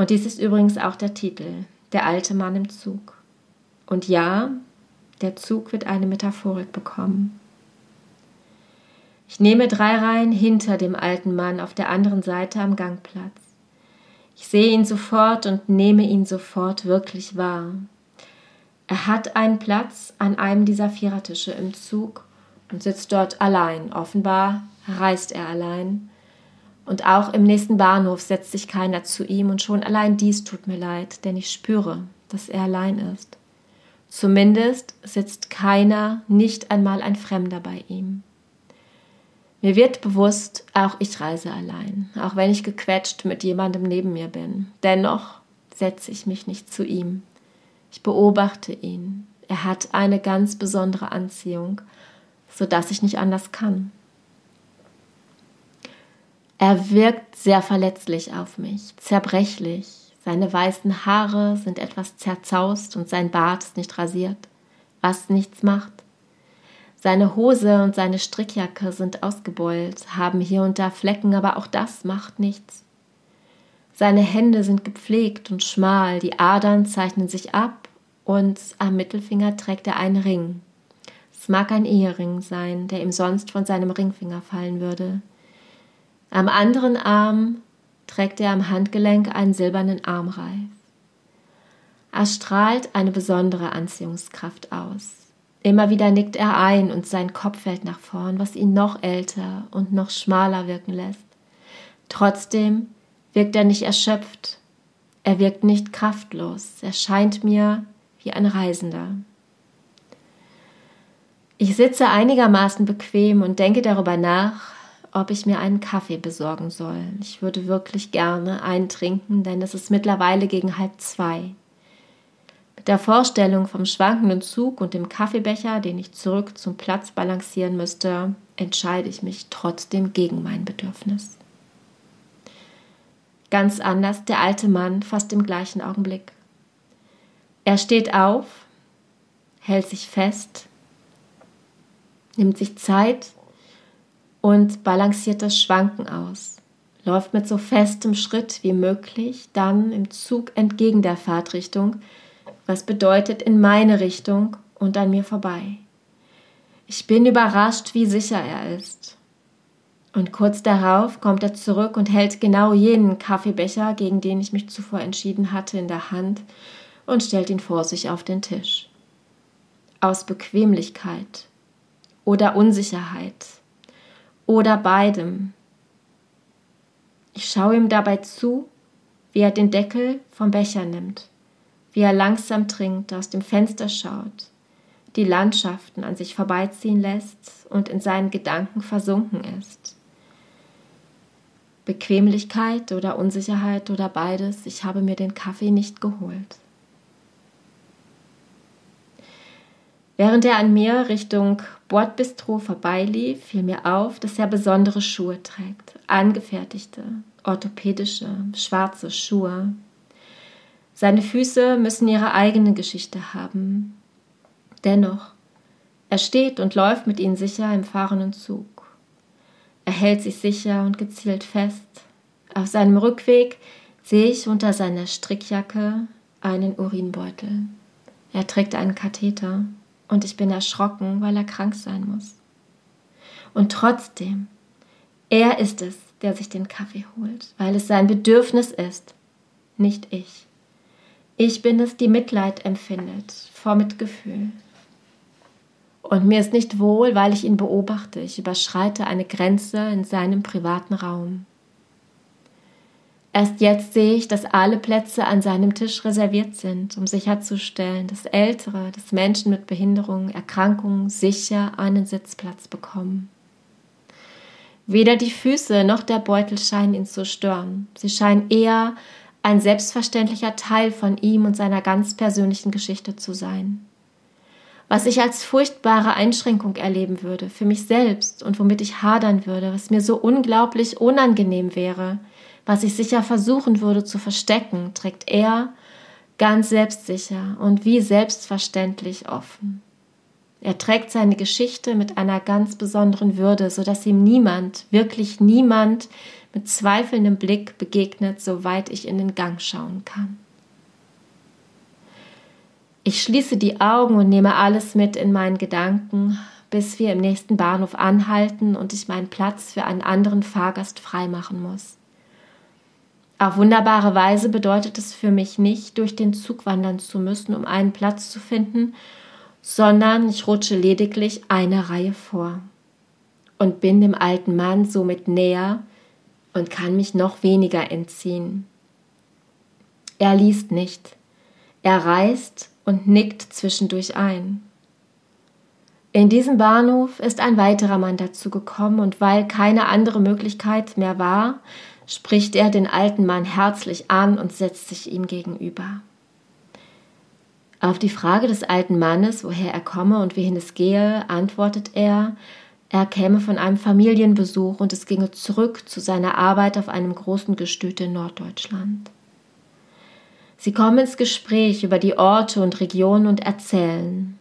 Und 0.00 0.08
dies 0.08 0.24
ist 0.24 0.40
übrigens 0.40 0.78
auch 0.78 0.96
der 0.96 1.12
Titel, 1.12 1.66
der 1.92 2.06
alte 2.06 2.32
Mann 2.32 2.56
im 2.56 2.70
Zug. 2.70 3.18
Und 3.84 4.08
ja, 4.08 4.50
der 5.20 5.36
Zug 5.36 5.72
wird 5.72 5.86
eine 5.86 6.06
Metaphorik 6.06 6.72
bekommen. 6.72 7.38
Ich 9.28 9.40
nehme 9.40 9.68
drei 9.68 9.98
Reihen 9.98 10.32
hinter 10.32 10.78
dem 10.78 10.96
alten 10.96 11.34
Mann 11.36 11.60
auf 11.60 11.74
der 11.74 11.90
anderen 11.90 12.22
Seite 12.22 12.60
am 12.60 12.76
Gangplatz. 12.76 13.34
Ich 14.36 14.48
sehe 14.48 14.72
ihn 14.72 14.86
sofort 14.86 15.44
und 15.44 15.68
nehme 15.68 16.04
ihn 16.04 16.24
sofort 16.24 16.86
wirklich 16.86 17.36
wahr. 17.36 17.74
Er 18.86 19.06
hat 19.06 19.36
einen 19.36 19.58
Platz 19.58 20.14
an 20.18 20.38
einem 20.38 20.64
dieser 20.64 20.88
Vierertische 20.88 21.52
im 21.52 21.74
Zug 21.74 22.24
und 22.72 22.82
sitzt 22.82 23.12
dort 23.12 23.42
allein. 23.42 23.92
Offenbar 23.92 24.62
reist 24.88 25.30
er 25.32 25.46
allein. 25.46 26.08
Und 26.90 27.06
auch 27.06 27.32
im 27.32 27.44
nächsten 27.44 27.76
Bahnhof 27.76 28.20
setzt 28.20 28.50
sich 28.50 28.66
keiner 28.66 29.04
zu 29.04 29.24
ihm 29.24 29.48
und 29.48 29.62
schon 29.62 29.84
allein 29.84 30.16
dies 30.16 30.42
tut 30.42 30.66
mir 30.66 30.76
leid, 30.76 31.24
denn 31.24 31.36
ich 31.36 31.52
spüre, 31.52 32.02
dass 32.30 32.48
er 32.48 32.62
allein 32.62 32.98
ist. 33.14 33.38
Zumindest 34.08 34.96
sitzt 35.04 35.50
keiner, 35.50 36.22
nicht 36.26 36.72
einmal 36.72 37.00
ein 37.00 37.14
Fremder 37.14 37.60
bei 37.60 37.84
ihm. 37.86 38.24
Mir 39.62 39.76
wird 39.76 40.00
bewusst, 40.00 40.66
auch 40.72 40.96
ich 40.98 41.20
reise 41.20 41.52
allein, 41.52 42.10
auch 42.20 42.34
wenn 42.34 42.50
ich 42.50 42.64
gequetscht 42.64 43.24
mit 43.24 43.44
jemandem 43.44 43.84
neben 43.84 44.12
mir 44.12 44.26
bin. 44.26 44.66
Dennoch 44.82 45.34
setze 45.72 46.10
ich 46.10 46.26
mich 46.26 46.48
nicht 46.48 46.72
zu 46.72 46.84
ihm. 46.84 47.22
Ich 47.92 48.02
beobachte 48.02 48.72
ihn. 48.72 49.28
Er 49.46 49.62
hat 49.62 49.90
eine 49.92 50.18
ganz 50.18 50.56
besondere 50.56 51.12
Anziehung, 51.12 51.82
so 52.52 52.66
dass 52.66 52.90
ich 52.90 53.00
nicht 53.00 53.18
anders 53.18 53.52
kann. 53.52 53.92
Er 56.62 56.90
wirkt 56.90 57.36
sehr 57.36 57.62
verletzlich 57.62 58.34
auf 58.34 58.58
mich, 58.58 58.94
zerbrechlich. 58.98 60.12
Seine 60.22 60.52
weißen 60.52 61.06
Haare 61.06 61.56
sind 61.56 61.78
etwas 61.78 62.18
zerzaust 62.18 62.96
und 62.96 63.08
sein 63.08 63.30
Bart 63.30 63.64
ist 63.64 63.78
nicht 63.78 63.96
rasiert, 63.96 64.36
was 65.00 65.30
nichts 65.30 65.62
macht. 65.62 65.90
Seine 66.96 67.34
Hose 67.34 67.82
und 67.82 67.94
seine 67.94 68.18
Strickjacke 68.18 68.92
sind 68.92 69.22
ausgebeult, 69.22 70.18
haben 70.18 70.42
hier 70.42 70.62
und 70.62 70.78
da 70.78 70.90
Flecken, 70.90 71.34
aber 71.34 71.56
auch 71.56 71.66
das 71.66 72.04
macht 72.04 72.38
nichts. 72.38 72.84
Seine 73.94 74.20
Hände 74.20 74.62
sind 74.62 74.84
gepflegt 74.84 75.50
und 75.50 75.64
schmal, 75.64 76.18
die 76.18 76.38
Adern 76.38 76.84
zeichnen 76.84 77.28
sich 77.28 77.54
ab 77.54 77.88
und 78.26 78.60
am 78.78 78.96
Mittelfinger 78.96 79.56
trägt 79.56 79.86
er 79.86 79.96
einen 79.96 80.18
Ring. 80.18 80.60
Es 81.32 81.48
mag 81.48 81.72
ein 81.72 81.86
Ehering 81.86 82.42
sein, 82.42 82.86
der 82.86 83.00
ihm 83.00 83.12
sonst 83.12 83.50
von 83.50 83.64
seinem 83.64 83.90
Ringfinger 83.90 84.42
fallen 84.42 84.82
würde. 84.82 85.22
Am 86.30 86.48
anderen 86.48 86.96
Arm 86.96 87.56
trägt 88.06 88.40
er 88.40 88.50
am 88.50 88.68
Handgelenk 88.68 89.34
einen 89.34 89.54
silbernen 89.54 90.04
Armreif. 90.04 90.70
Er 92.12 92.26
strahlt 92.26 92.90
eine 92.94 93.10
besondere 93.10 93.72
Anziehungskraft 93.72 94.72
aus. 94.72 95.10
Immer 95.62 95.90
wieder 95.90 96.10
nickt 96.10 96.36
er 96.36 96.56
ein 96.56 96.90
und 96.90 97.06
sein 97.06 97.32
Kopf 97.32 97.60
fällt 97.60 97.84
nach 97.84 97.98
vorn, 97.98 98.38
was 98.38 98.56
ihn 98.56 98.72
noch 98.72 99.02
älter 99.02 99.66
und 99.70 99.92
noch 99.92 100.10
schmaler 100.10 100.66
wirken 100.66 100.92
lässt. 100.92 101.20
Trotzdem 102.08 102.88
wirkt 103.32 103.54
er 103.54 103.64
nicht 103.64 103.82
erschöpft, 103.82 104.58
er 105.22 105.38
wirkt 105.38 105.64
nicht 105.64 105.92
kraftlos, 105.92 106.76
er 106.80 106.92
scheint 106.92 107.44
mir 107.44 107.84
wie 108.22 108.32
ein 108.32 108.46
Reisender. 108.46 109.08
Ich 111.58 111.76
sitze 111.76 112.08
einigermaßen 112.08 112.86
bequem 112.86 113.42
und 113.42 113.58
denke 113.58 113.82
darüber 113.82 114.16
nach, 114.16 114.72
ob 115.12 115.30
ich 115.30 115.46
mir 115.46 115.58
einen 115.58 115.80
Kaffee 115.80 116.16
besorgen 116.16 116.70
soll. 116.70 117.02
Ich 117.20 117.42
würde 117.42 117.66
wirklich 117.66 118.12
gerne 118.12 118.62
einen 118.62 118.88
trinken, 118.88 119.42
denn 119.42 119.60
es 119.62 119.74
ist 119.74 119.90
mittlerweile 119.90 120.46
gegen 120.46 120.78
halb 120.78 121.00
zwei. 121.00 121.54
Mit 122.76 122.88
der 122.88 122.98
Vorstellung 122.98 123.66
vom 123.66 123.84
schwankenden 123.84 124.40
Zug 124.40 124.80
und 124.80 124.94
dem 124.94 125.08
Kaffeebecher, 125.08 125.80
den 125.80 125.98
ich 125.98 126.12
zurück 126.12 126.56
zum 126.56 126.76
Platz 126.76 127.10
balancieren 127.10 127.76
müsste, 127.76 128.34
entscheide 128.56 129.08
ich 129.08 129.22
mich 129.22 129.46
trotzdem 129.50 130.12
gegen 130.12 130.42
mein 130.42 130.64
Bedürfnis. 130.64 131.36
Ganz 133.50 133.80
anders 133.80 134.24
der 134.24 134.38
alte 134.38 134.68
Mann 134.68 135.02
fast 135.02 135.32
im 135.32 135.42
gleichen 135.42 135.82
Augenblick. 135.82 136.32
Er 137.64 137.78
steht 137.78 138.14
auf, 138.14 138.46
hält 139.60 139.88
sich 139.88 140.08
fest, 140.08 140.66
nimmt 142.36 142.56
sich 142.56 142.78
Zeit 142.78 143.32
und 144.40 144.84
balanciert 144.84 145.42
das 145.42 145.60
Schwanken 145.60 146.08
aus, 146.08 146.56
läuft 147.04 147.34
mit 147.34 147.46
so 147.46 147.58
festem 147.58 148.14
Schritt 148.14 148.60
wie 148.62 148.72
möglich 148.72 149.48
dann 149.52 149.92
im 149.92 150.10
Zug 150.10 150.52
entgegen 150.54 151.02
der 151.02 151.16
Fahrtrichtung, 151.16 151.96
was 152.66 152.84
bedeutet 152.84 153.42
in 153.42 153.60
meine 153.60 154.00
Richtung 154.00 154.56
und 154.78 154.96
an 154.96 155.10
mir 155.10 155.24
vorbei. 155.24 155.78
Ich 156.86 157.06
bin 157.06 157.26
überrascht, 157.26 157.94
wie 157.94 158.06
sicher 158.06 158.40
er 158.40 158.76
ist. 158.76 159.16
Und 160.12 160.32
kurz 160.32 160.62
darauf 160.62 161.20
kommt 161.20 161.44
er 161.44 161.54
zurück 161.54 161.96
und 161.96 162.10
hält 162.12 162.40
genau 162.40 162.72
jenen 162.72 163.18
Kaffeebecher, 163.18 163.94
gegen 163.94 164.20
den 164.20 164.40
ich 164.40 164.52
mich 164.52 164.68
zuvor 164.68 165.00
entschieden 165.00 165.52
hatte, 165.52 165.78
in 165.78 165.86
der 165.86 166.10
Hand 166.10 166.42
und 167.06 167.22
stellt 167.22 167.48
ihn 167.48 167.60
vor 167.60 167.84
sich 167.84 168.10
auf 168.10 168.24
den 168.24 168.42
Tisch. 168.42 168.88
Aus 170.00 170.24
Bequemlichkeit 170.26 171.46
oder 172.24 172.56
Unsicherheit 172.56 173.59
oder 174.50 174.76
beidem. 174.76 175.52
Ich 177.34 177.48
schaue 177.48 177.76
ihm 177.76 177.88
dabei 177.88 178.18
zu, 178.18 178.68
wie 179.32 179.40
er 179.40 179.50
den 179.50 179.70
Deckel 179.70 180.20
vom 180.30 180.50
Becher 180.50 180.84
nimmt 180.84 181.30
wie 181.92 182.00
er 182.00 182.12
langsam 182.12 182.68
trinkt, 182.68 183.12
aus 183.12 183.30
dem 183.30 183.42
Fenster 183.42 183.88
schaut, 183.88 184.48
die 185.16 185.24
Landschaften 185.24 186.04
an 186.04 186.16
sich 186.16 186.34
vorbeiziehen 186.34 187.00
lässt 187.00 187.66
und 187.68 187.88
in 187.88 188.00
seinen 188.00 188.30
Gedanken 188.30 188.80
versunken 188.80 189.42
ist. 189.58 189.96
Bequemlichkeit 191.84 192.92
oder 192.92 193.18
Unsicherheit 193.18 193.90
oder 193.90 194.08
beides, 194.08 194.66
ich 194.66 194.84
habe 194.84 195.02
mir 195.02 195.16
den 195.16 195.34
Kaffee 195.34 195.72
nicht 195.72 196.00
geholt. 196.00 196.58
Während 200.20 200.44
er 200.44 200.58
an 200.58 200.74
mir 200.74 201.08
Richtung 201.08 201.62
Bordbistro 201.88 202.58
vorbeilief, 202.58 203.42
fiel 203.42 203.62
mir 203.62 203.86
auf, 203.86 204.20
dass 204.20 204.38
er 204.38 204.48
besondere 204.48 205.00
Schuhe 205.00 205.42
trägt, 205.42 205.98
angefertigte, 206.08 207.02
orthopädische, 207.42 208.28
schwarze 208.54 209.10
Schuhe, 209.10 209.72
seine 210.92 211.22
Füße 211.22 211.78
müssen 211.78 212.06
ihre 212.06 212.34
eigene 212.34 212.74
Geschichte 212.74 213.32
haben. 213.32 213.96
Dennoch, 214.84 215.32
er 216.10 216.18
steht 216.18 216.60
und 216.60 216.74
läuft 216.74 217.06
mit 217.06 217.18
ihnen 217.18 217.36
sicher 217.36 217.72
im 217.72 217.84
fahrenden 217.84 218.34
Zug. 218.34 218.90
Er 219.86 219.94
hält 219.94 220.20
sich 220.20 220.36
sicher 220.36 220.82
und 220.82 220.98
gezielt 220.98 221.44
fest. 221.44 222.02
Auf 222.54 222.66
seinem 222.66 222.98
Rückweg 222.98 223.56
sehe 224.02 224.26
ich 224.26 224.48
unter 224.48 224.74
seiner 224.74 225.06
Strickjacke 225.06 226.06
einen 226.42 226.74
Urinbeutel. 226.78 227.60
Er 228.34 228.46
trägt 228.46 228.74
einen 228.74 228.94
Katheter 228.94 229.64
und 230.10 230.24
ich 230.24 230.36
bin 230.36 230.50
erschrocken, 230.50 231.20
weil 231.20 231.36
er 231.36 231.44
krank 231.44 231.74
sein 231.74 232.06
muss. 232.06 232.34
Und 233.54 233.72
trotzdem, 233.72 234.48
er 235.30 235.58
ist 235.58 235.80
es, 235.80 235.96
der 236.20 236.36
sich 236.36 236.48
den 236.48 236.68
Kaffee 236.68 237.06
holt, 237.16 237.54
weil 237.56 237.74
es 237.74 237.86
sein 237.86 238.06
Bedürfnis 238.06 238.72
ist, 238.72 239.14
nicht 239.76 240.08
ich. 240.10 240.46
Ich 241.36 241.62
bin 241.62 241.80
es, 241.80 241.96
die 241.96 242.08
Mitleid 242.08 242.66
empfindet 242.66 243.32
vor 243.54 243.74
Mitgefühl. 243.74 244.50
Und 246.02 246.26
mir 246.26 246.40
ist 246.40 246.52
nicht 246.52 246.78
wohl, 246.78 247.14
weil 247.14 247.32
ich 247.32 247.44
ihn 247.44 247.56
beobachte. 247.56 248.20
Ich 248.20 248.38
überschreite 248.38 249.06
eine 249.06 249.24
Grenze 249.24 249.78
in 249.90 250.04
seinem 250.04 250.42
privaten 250.42 250.94
Raum. 250.94 251.46
Erst 253.32 253.60
jetzt 253.60 253.94
sehe 253.94 254.14
ich, 254.14 254.26
dass 254.26 254.44
alle 254.44 254.76
Plätze 254.76 255.24
an 255.24 255.40
seinem 255.40 255.74
Tisch 255.74 256.04
reserviert 256.04 256.56
sind, 256.56 256.96
um 256.98 257.06
sicherzustellen, 257.06 258.08
dass 258.08 258.26
Ältere, 258.26 258.90
dass 258.92 259.12
Menschen 259.12 259.50
mit 259.50 259.66
Behinderungen, 259.66 260.30
Erkrankungen 260.30 261.10
sicher 261.10 261.78
einen 261.78 262.06
Sitzplatz 262.06 262.66
bekommen. 262.66 263.28
Weder 264.86 265.14
die 265.14 265.30
Füße 265.30 265.84
noch 265.84 266.02
der 266.02 266.18
Beutel 266.18 266.58
scheinen 266.58 266.94
ihn 266.94 267.06
zu 267.06 267.24
stören. 267.24 267.86
Sie 267.96 268.08
scheinen 268.08 268.50
eher 268.50 268.96
ein 269.44 269.60
selbstverständlicher 269.60 270.56
Teil 270.56 270.90
von 270.90 271.16
ihm 271.18 271.44
und 271.44 271.56
seiner 271.56 271.80
ganz 271.80 272.14
persönlichen 272.16 272.72
Geschichte 272.72 273.14
zu 273.14 273.32
sein. 273.32 273.86
Was 274.88 275.06
ich 275.06 275.20
als 275.20 275.44
furchtbare 275.44 276.14
Einschränkung 276.14 276.74
erleben 276.74 277.22
würde, 277.22 277.48
für 277.48 277.64
mich 277.64 277.86
selbst 277.86 278.42
und 278.42 278.58
womit 278.58 278.80
ich 278.80 279.02
hadern 279.02 279.46
würde, 279.46 279.72
was 279.72 279.90
mir 279.90 280.00
so 280.00 280.16
unglaublich 280.16 281.00
unangenehm 281.00 281.76
wäre, 281.76 282.18
was 282.66 282.82
ich 282.82 282.94
sicher 282.94 283.22
versuchen 283.22 283.80
würde 283.80 284.04
zu 284.04 284.18
verstecken, 284.18 284.92
trägt 284.94 285.28
er 285.28 285.72
ganz 286.38 286.70
selbstsicher 286.70 287.56
und 287.60 287.84
wie 287.84 288.00
selbstverständlich 288.00 289.28
offen. 289.28 289.82
Er 290.62 290.76
trägt 290.78 291.10
seine 291.10 291.36
Geschichte 291.36 291.94
mit 291.94 292.18
einer 292.18 292.40
ganz 292.40 292.76
besonderen 292.76 293.36
Würde, 293.36 293.70
so 293.70 293.82
dass 293.82 294.06
ihm 294.06 294.22
niemand, 294.24 294.84
wirklich 294.90 295.40
niemand 295.40 296.08
mit 296.54 296.68
zweifelndem 296.68 297.36
Blick 297.36 297.78
begegnet, 297.78 298.40
soweit 298.40 298.90
ich 298.90 299.08
in 299.08 299.18
den 299.18 299.34
Gang 299.34 299.60
schauen 299.60 300.02
kann. 300.04 300.38
Ich 303.04 303.22
schließe 303.22 303.56
die 303.56 303.80
Augen 303.80 304.16
und 304.16 304.28
nehme 304.28 304.54
alles 304.54 304.94
mit 304.94 305.16
in 305.16 305.32
meinen 305.32 305.56
Gedanken, 305.56 306.38
bis 306.68 306.98
wir 306.98 307.12
im 307.12 307.18
nächsten 307.18 307.56
Bahnhof 307.56 307.94
anhalten 307.94 308.76
und 308.76 308.92
ich 308.92 309.08
meinen 309.08 309.28
Platz 309.28 309.72
für 309.72 309.84
einen 309.84 310.02
anderen 310.02 310.42
Fahrgast 310.42 311.00
freimachen 311.00 311.62
muss. 311.62 311.96
Auf 313.40 313.56
wunderbare 313.56 314.14
Weise 314.14 314.50
bedeutet 314.50 314.98
es 314.98 315.14
für 315.14 315.30
mich 315.30 315.58
nicht, 315.58 315.96
durch 315.96 316.14
den 316.14 316.34
Zug 316.34 316.66
wandern 316.66 316.98
zu 316.98 317.18
müssen, 317.18 317.54
um 317.54 317.64
einen 317.64 317.92
Platz 317.92 318.30
zu 318.30 318.38
finden, 318.38 318.94
sondern 319.62 320.28
ich 320.28 320.46
rutsche 320.46 320.76
lediglich 320.76 321.40
eine 321.48 321.88
Reihe 321.88 322.12
vor 322.12 322.60
und 323.58 323.80
bin 323.80 324.02
dem 324.02 324.14
alten 324.14 324.56
Mann 324.56 324.84
somit 324.84 325.26
näher 325.26 325.82
und 326.52 326.68
kann 326.68 326.96
mich 326.96 327.14
noch 327.14 327.42
weniger 327.42 327.90
entziehen. 327.90 328.66
Er 330.18 330.36
liest 330.36 330.70
nicht, 330.70 331.16
er 331.82 332.04
reist 332.04 332.68
und 332.84 333.08
nickt 333.08 333.40
zwischendurch 333.40 334.16
ein. 334.16 334.62
In 336.12 336.28
diesem 336.28 336.58
Bahnhof 336.58 337.20
ist 337.20 337.40
ein 337.40 337.56
weiterer 337.56 337.96
Mann 337.96 338.18
dazu 338.18 338.50
gekommen 338.50 339.00
und 339.00 339.22
weil 339.22 339.48
keine 339.48 339.86
andere 339.86 340.20
Möglichkeit 340.20 340.98
mehr 340.98 341.18
war, 341.18 341.60
spricht 342.10 342.56
er 342.56 342.70
den 342.70 342.88
alten 342.88 343.24
Mann 343.24 343.44
herzlich 343.44 344.10
an 344.10 344.36
und 344.36 344.52
setzt 344.52 344.88
sich 344.88 345.12
ihm 345.12 345.28
gegenüber. 345.28 346.00
Auf 347.78 348.00
die 348.00 348.08
Frage 348.08 348.48
des 348.48 348.64
alten 348.64 348.98
Mannes, 348.98 349.44
woher 349.44 349.72
er 349.72 349.80
komme 349.80 350.20
und 350.20 350.36
wohin 350.36 350.56
es 350.56 350.74
gehe, 350.74 351.30
antwortet 351.30 351.92
er, 351.94 352.36
er 352.88 353.06
käme 353.06 353.38
von 353.38 353.58
einem 353.58 353.76
Familienbesuch 353.76 354.80
und 354.80 354.92
es 354.92 355.06
ginge 355.06 355.30
zurück 355.30 355.88
zu 355.88 356.00
seiner 356.00 356.36
Arbeit 356.36 356.76
auf 356.76 356.88
einem 356.88 357.14
großen 357.14 357.54
Gestüt 357.54 358.00
in 358.00 358.12
Norddeutschland. 358.12 359.08
Sie 360.58 360.72
kommen 360.72 360.98
ins 360.98 361.16
Gespräch 361.16 361.84
über 361.84 362.00
die 362.00 362.18
Orte 362.18 362.60
und 362.60 362.80
Regionen 362.80 363.28
und 363.28 363.40
erzählen. 363.40 364.36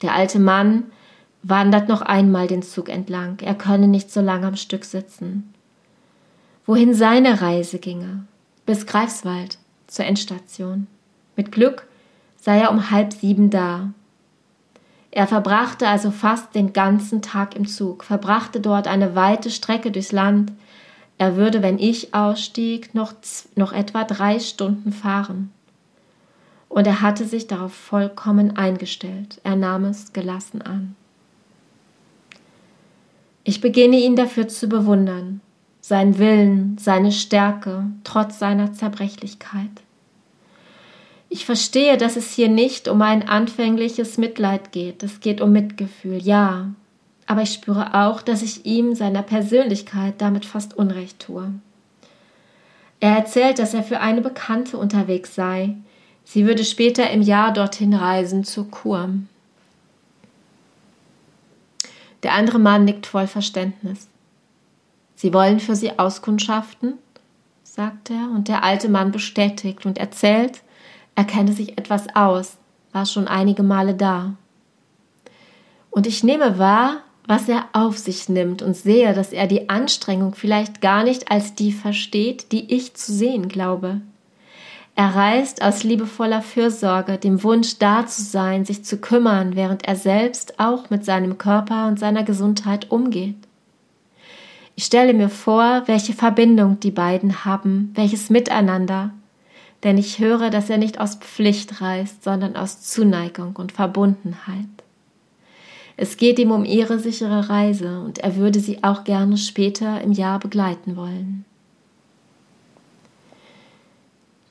Der 0.00 0.14
alte 0.14 0.38
Mann 0.38 0.84
wandert 1.42 1.90
noch 1.90 2.00
einmal 2.00 2.46
den 2.46 2.62
Zug 2.62 2.88
entlang, 2.88 3.40
er 3.42 3.54
könne 3.54 3.88
nicht 3.88 4.10
so 4.10 4.22
lange 4.22 4.46
am 4.46 4.56
Stück 4.56 4.86
sitzen 4.86 5.52
wohin 6.66 6.94
seine 6.94 7.40
Reise 7.40 7.78
ginge, 7.78 8.24
bis 8.66 8.86
Greifswald 8.86 9.58
zur 9.86 10.04
Endstation. 10.04 10.88
Mit 11.36 11.52
Glück 11.52 11.86
sei 12.36 12.58
er 12.58 12.70
um 12.70 12.90
halb 12.90 13.12
sieben 13.12 13.50
da. 13.50 13.90
Er 15.12 15.26
verbrachte 15.26 15.88
also 15.88 16.10
fast 16.10 16.54
den 16.54 16.72
ganzen 16.72 17.22
Tag 17.22 17.56
im 17.56 17.66
Zug, 17.66 18.04
verbrachte 18.04 18.60
dort 18.60 18.88
eine 18.88 19.14
weite 19.14 19.50
Strecke 19.50 19.90
durchs 19.90 20.12
Land. 20.12 20.52
Er 21.18 21.36
würde, 21.36 21.62
wenn 21.62 21.78
ich 21.78 22.12
ausstieg, 22.12 22.94
noch, 22.94 23.14
noch 23.54 23.72
etwa 23.72 24.04
drei 24.04 24.38
Stunden 24.40 24.92
fahren. 24.92 25.50
Und 26.68 26.86
er 26.86 27.00
hatte 27.00 27.24
sich 27.24 27.46
darauf 27.46 27.72
vollkommen 27.72 28.56
eingestellt. 28.56 29.40
Er 29.44 29.56
nahm 29.56 29.84
es 29.84 30.12
gelassen 30.12 30.60
an. 30.60 30.94
Ich 33.44 33.60
beginne 33.60 33.96
ihn 33.96 34.16
dafür 34.16 34.48
zu 34.48 34.68
bewundern, 34.68 35.40
sein 35.88 36.18
Willen, 36.18 36.76
seine 36.80 37.12
Stärke, 37.12 37.84
trotz 38.02 38.40
seiner 38.40 38.72
Zerbrechlichkeit. 38.72 39.70
Ich 41.28 41.46
verstehe, 41.46 41.96
dass 41.96 42.16
es 42.16 42.32
hier 42.32 42.48
nicht 42.48 42.88
um 42.88 43.00
ein 43.02 43.28
anfängliches 43.28 44.18
Mitleid 44.18 44.72
geht, 44.72 45.04
es 45.04 45.20
geht 45.20 45.40
um 45.40 45.52
Mitgefühl, 45.52 46.18
ja, 46.18 46.72
aber 47.26 47.42
ich 47.42 47.52
spüre 47.52 47.94
auch, 47.94 48.20
dass 48.20 48.42
ich 48.42 48.66
ihm, 48.66 48.96
seiner 48.96 49.22
Persönlichkeit, 49.22 50.14
damit 50.18 50.44
fast 50.44 50.76
Unrecht 50.76 51.20
tue. 51.20 51.52
Er 52.98 53.16
erzählt, 53.16 53.60
dass 53.60 53.72
er 53.72 53.84
für 53.84 54.00
eine 54.00 54.22
Bekannte 54.22 54.78
unterwegs 54.78 55.36
sei. 55.36 55.76
Sie 56.24 56.48
würde 56.48 56.64
später 56.64 57.10
im 57.10 57.22
Jahr 57.22 57.52
dorthin 57.52 57.94
reisen 57.94 58.42
zur 58.42 58.68
Kur. 58.68 59.10
Der 62.24 62.32
andere 62.32 62.58
Mann 62.58 62.84
nickt 62.84 63.06
voll 63.06 63.28
Verständnis. 63.28 64.08
Sie 65.16 65.32
wollen 65.32 65.58
für 65.58 65.74
sie 65.74 65.98
auskundschaften? 65.98 66.94
sagt 67.64 68.10
er, 68.10 68.30
und 68.34 68.48
der 68.48 68.62
alte 68.64 68.88
Mann 68.88 69.12
bestätigt 69.12 69.84
und 69.84 69.98
erzählt, 69.98 70.62
er 71.14 71.24
kenne 71.24 71.52
sich 71.52 71.76
etwas 71.76 72.06
aus, 72.14 72.56
war 72.92 73.04
schon 73.04 73.28
einige 73.28 73.62
Male 73.62 73.94
da. 73.94 74.34
Und 75.90 76.06
ich 76.06 76.22
nehme 76.22 76.58
wahr, 76.58 77.02
was 77.26 77.48
er 77.48 77.64
auf 77.72 77.98
sich 77.98 78.28
nimmt 78.28 78.62
und 78.62 78.76
sehe, 78.76 79.12
dass 79.12 79.32
er 79.32 79.46
die 79.46 79.68
Anstrengung 79.68 80.34
vielleicht 80.34 80.80
gar 80.80 81.02
nicht 81.02 81.30
als 81.30 81.54
die 81.54 81.72
versteht, 81.72 82.52
die 82.52 82.72
ich 82.74 82.94
zu 82.94 83.12
sehen 83.12 83.48
glaube. 83.48 84.00
Er 84.94 85.14
reist 85.14 85.60
aus 85.62 85.82
liebevoller 85.82 86.40
Fürsorge, 86.40 87.18
dem 87.18 87.42
Wunsch 87.42 87.78
da 87.78 88.06
zu 88.06 88.22
sein, 88.22 88.64
sich 88.64 88.84
zu 88.84 88.98
kümmern, 88.98 89.54
während 89.54 89.86
er 89.86 89.96
selbst 89.96 90.58
auch 90.58 90.88
mit 90.88 91.04
seinem 91.04 91.36
Körper 91.36 91.88
und 91.88 91.98
seiner 91.98 92.22
Gesundheit 92.22 92.90
umgeht. 92.90 93.45
Ich 94.78 94.84
stelle 94.84 95.14
mir 95.14 95.30
vor, 95.30 95.84
welche 95.86 96.12
Verbindung 96.12 96.78
die 96.80 96.90
beiden 96.90 97.46
haben, 97.46 97.92
welches 97.94 98.28
Miteinander, 98.28 99.10
denn 99.82 99.96
ich 99.96 100.18
höre, 100.18 100.50
dass 100.50 100.68
er 100.68 100.76
nicht 100.76 101.00
aus 101.00 101.14
Pflicht 101.14 101.80
reist, 101.80 102.22
sondern 102.22 102.56
aus 102.56 102.82
Zuneigung 102.82 103.56
und 103.56 103.72
Verbundenheit. 103.72 104.66
Es 105.96 106.18
geht 106.18 106.38
ihm 106.38 106.50
um 106.50 106.66
ihre 106.66 106.98
sichere 106.98 107.48
Reise 107.48 108.00
und 108.00 108.18
er 108.18 108.36
würde 108.36 108.60
sie 108.60 108.84
auch 108.84 109.04
gerne 109.04 109.38
später 109.38 110.02
im 110.02 110.12
Jahr 110.12 110.38
begleiten 110.38 110.94
wollen. 110.94 111.46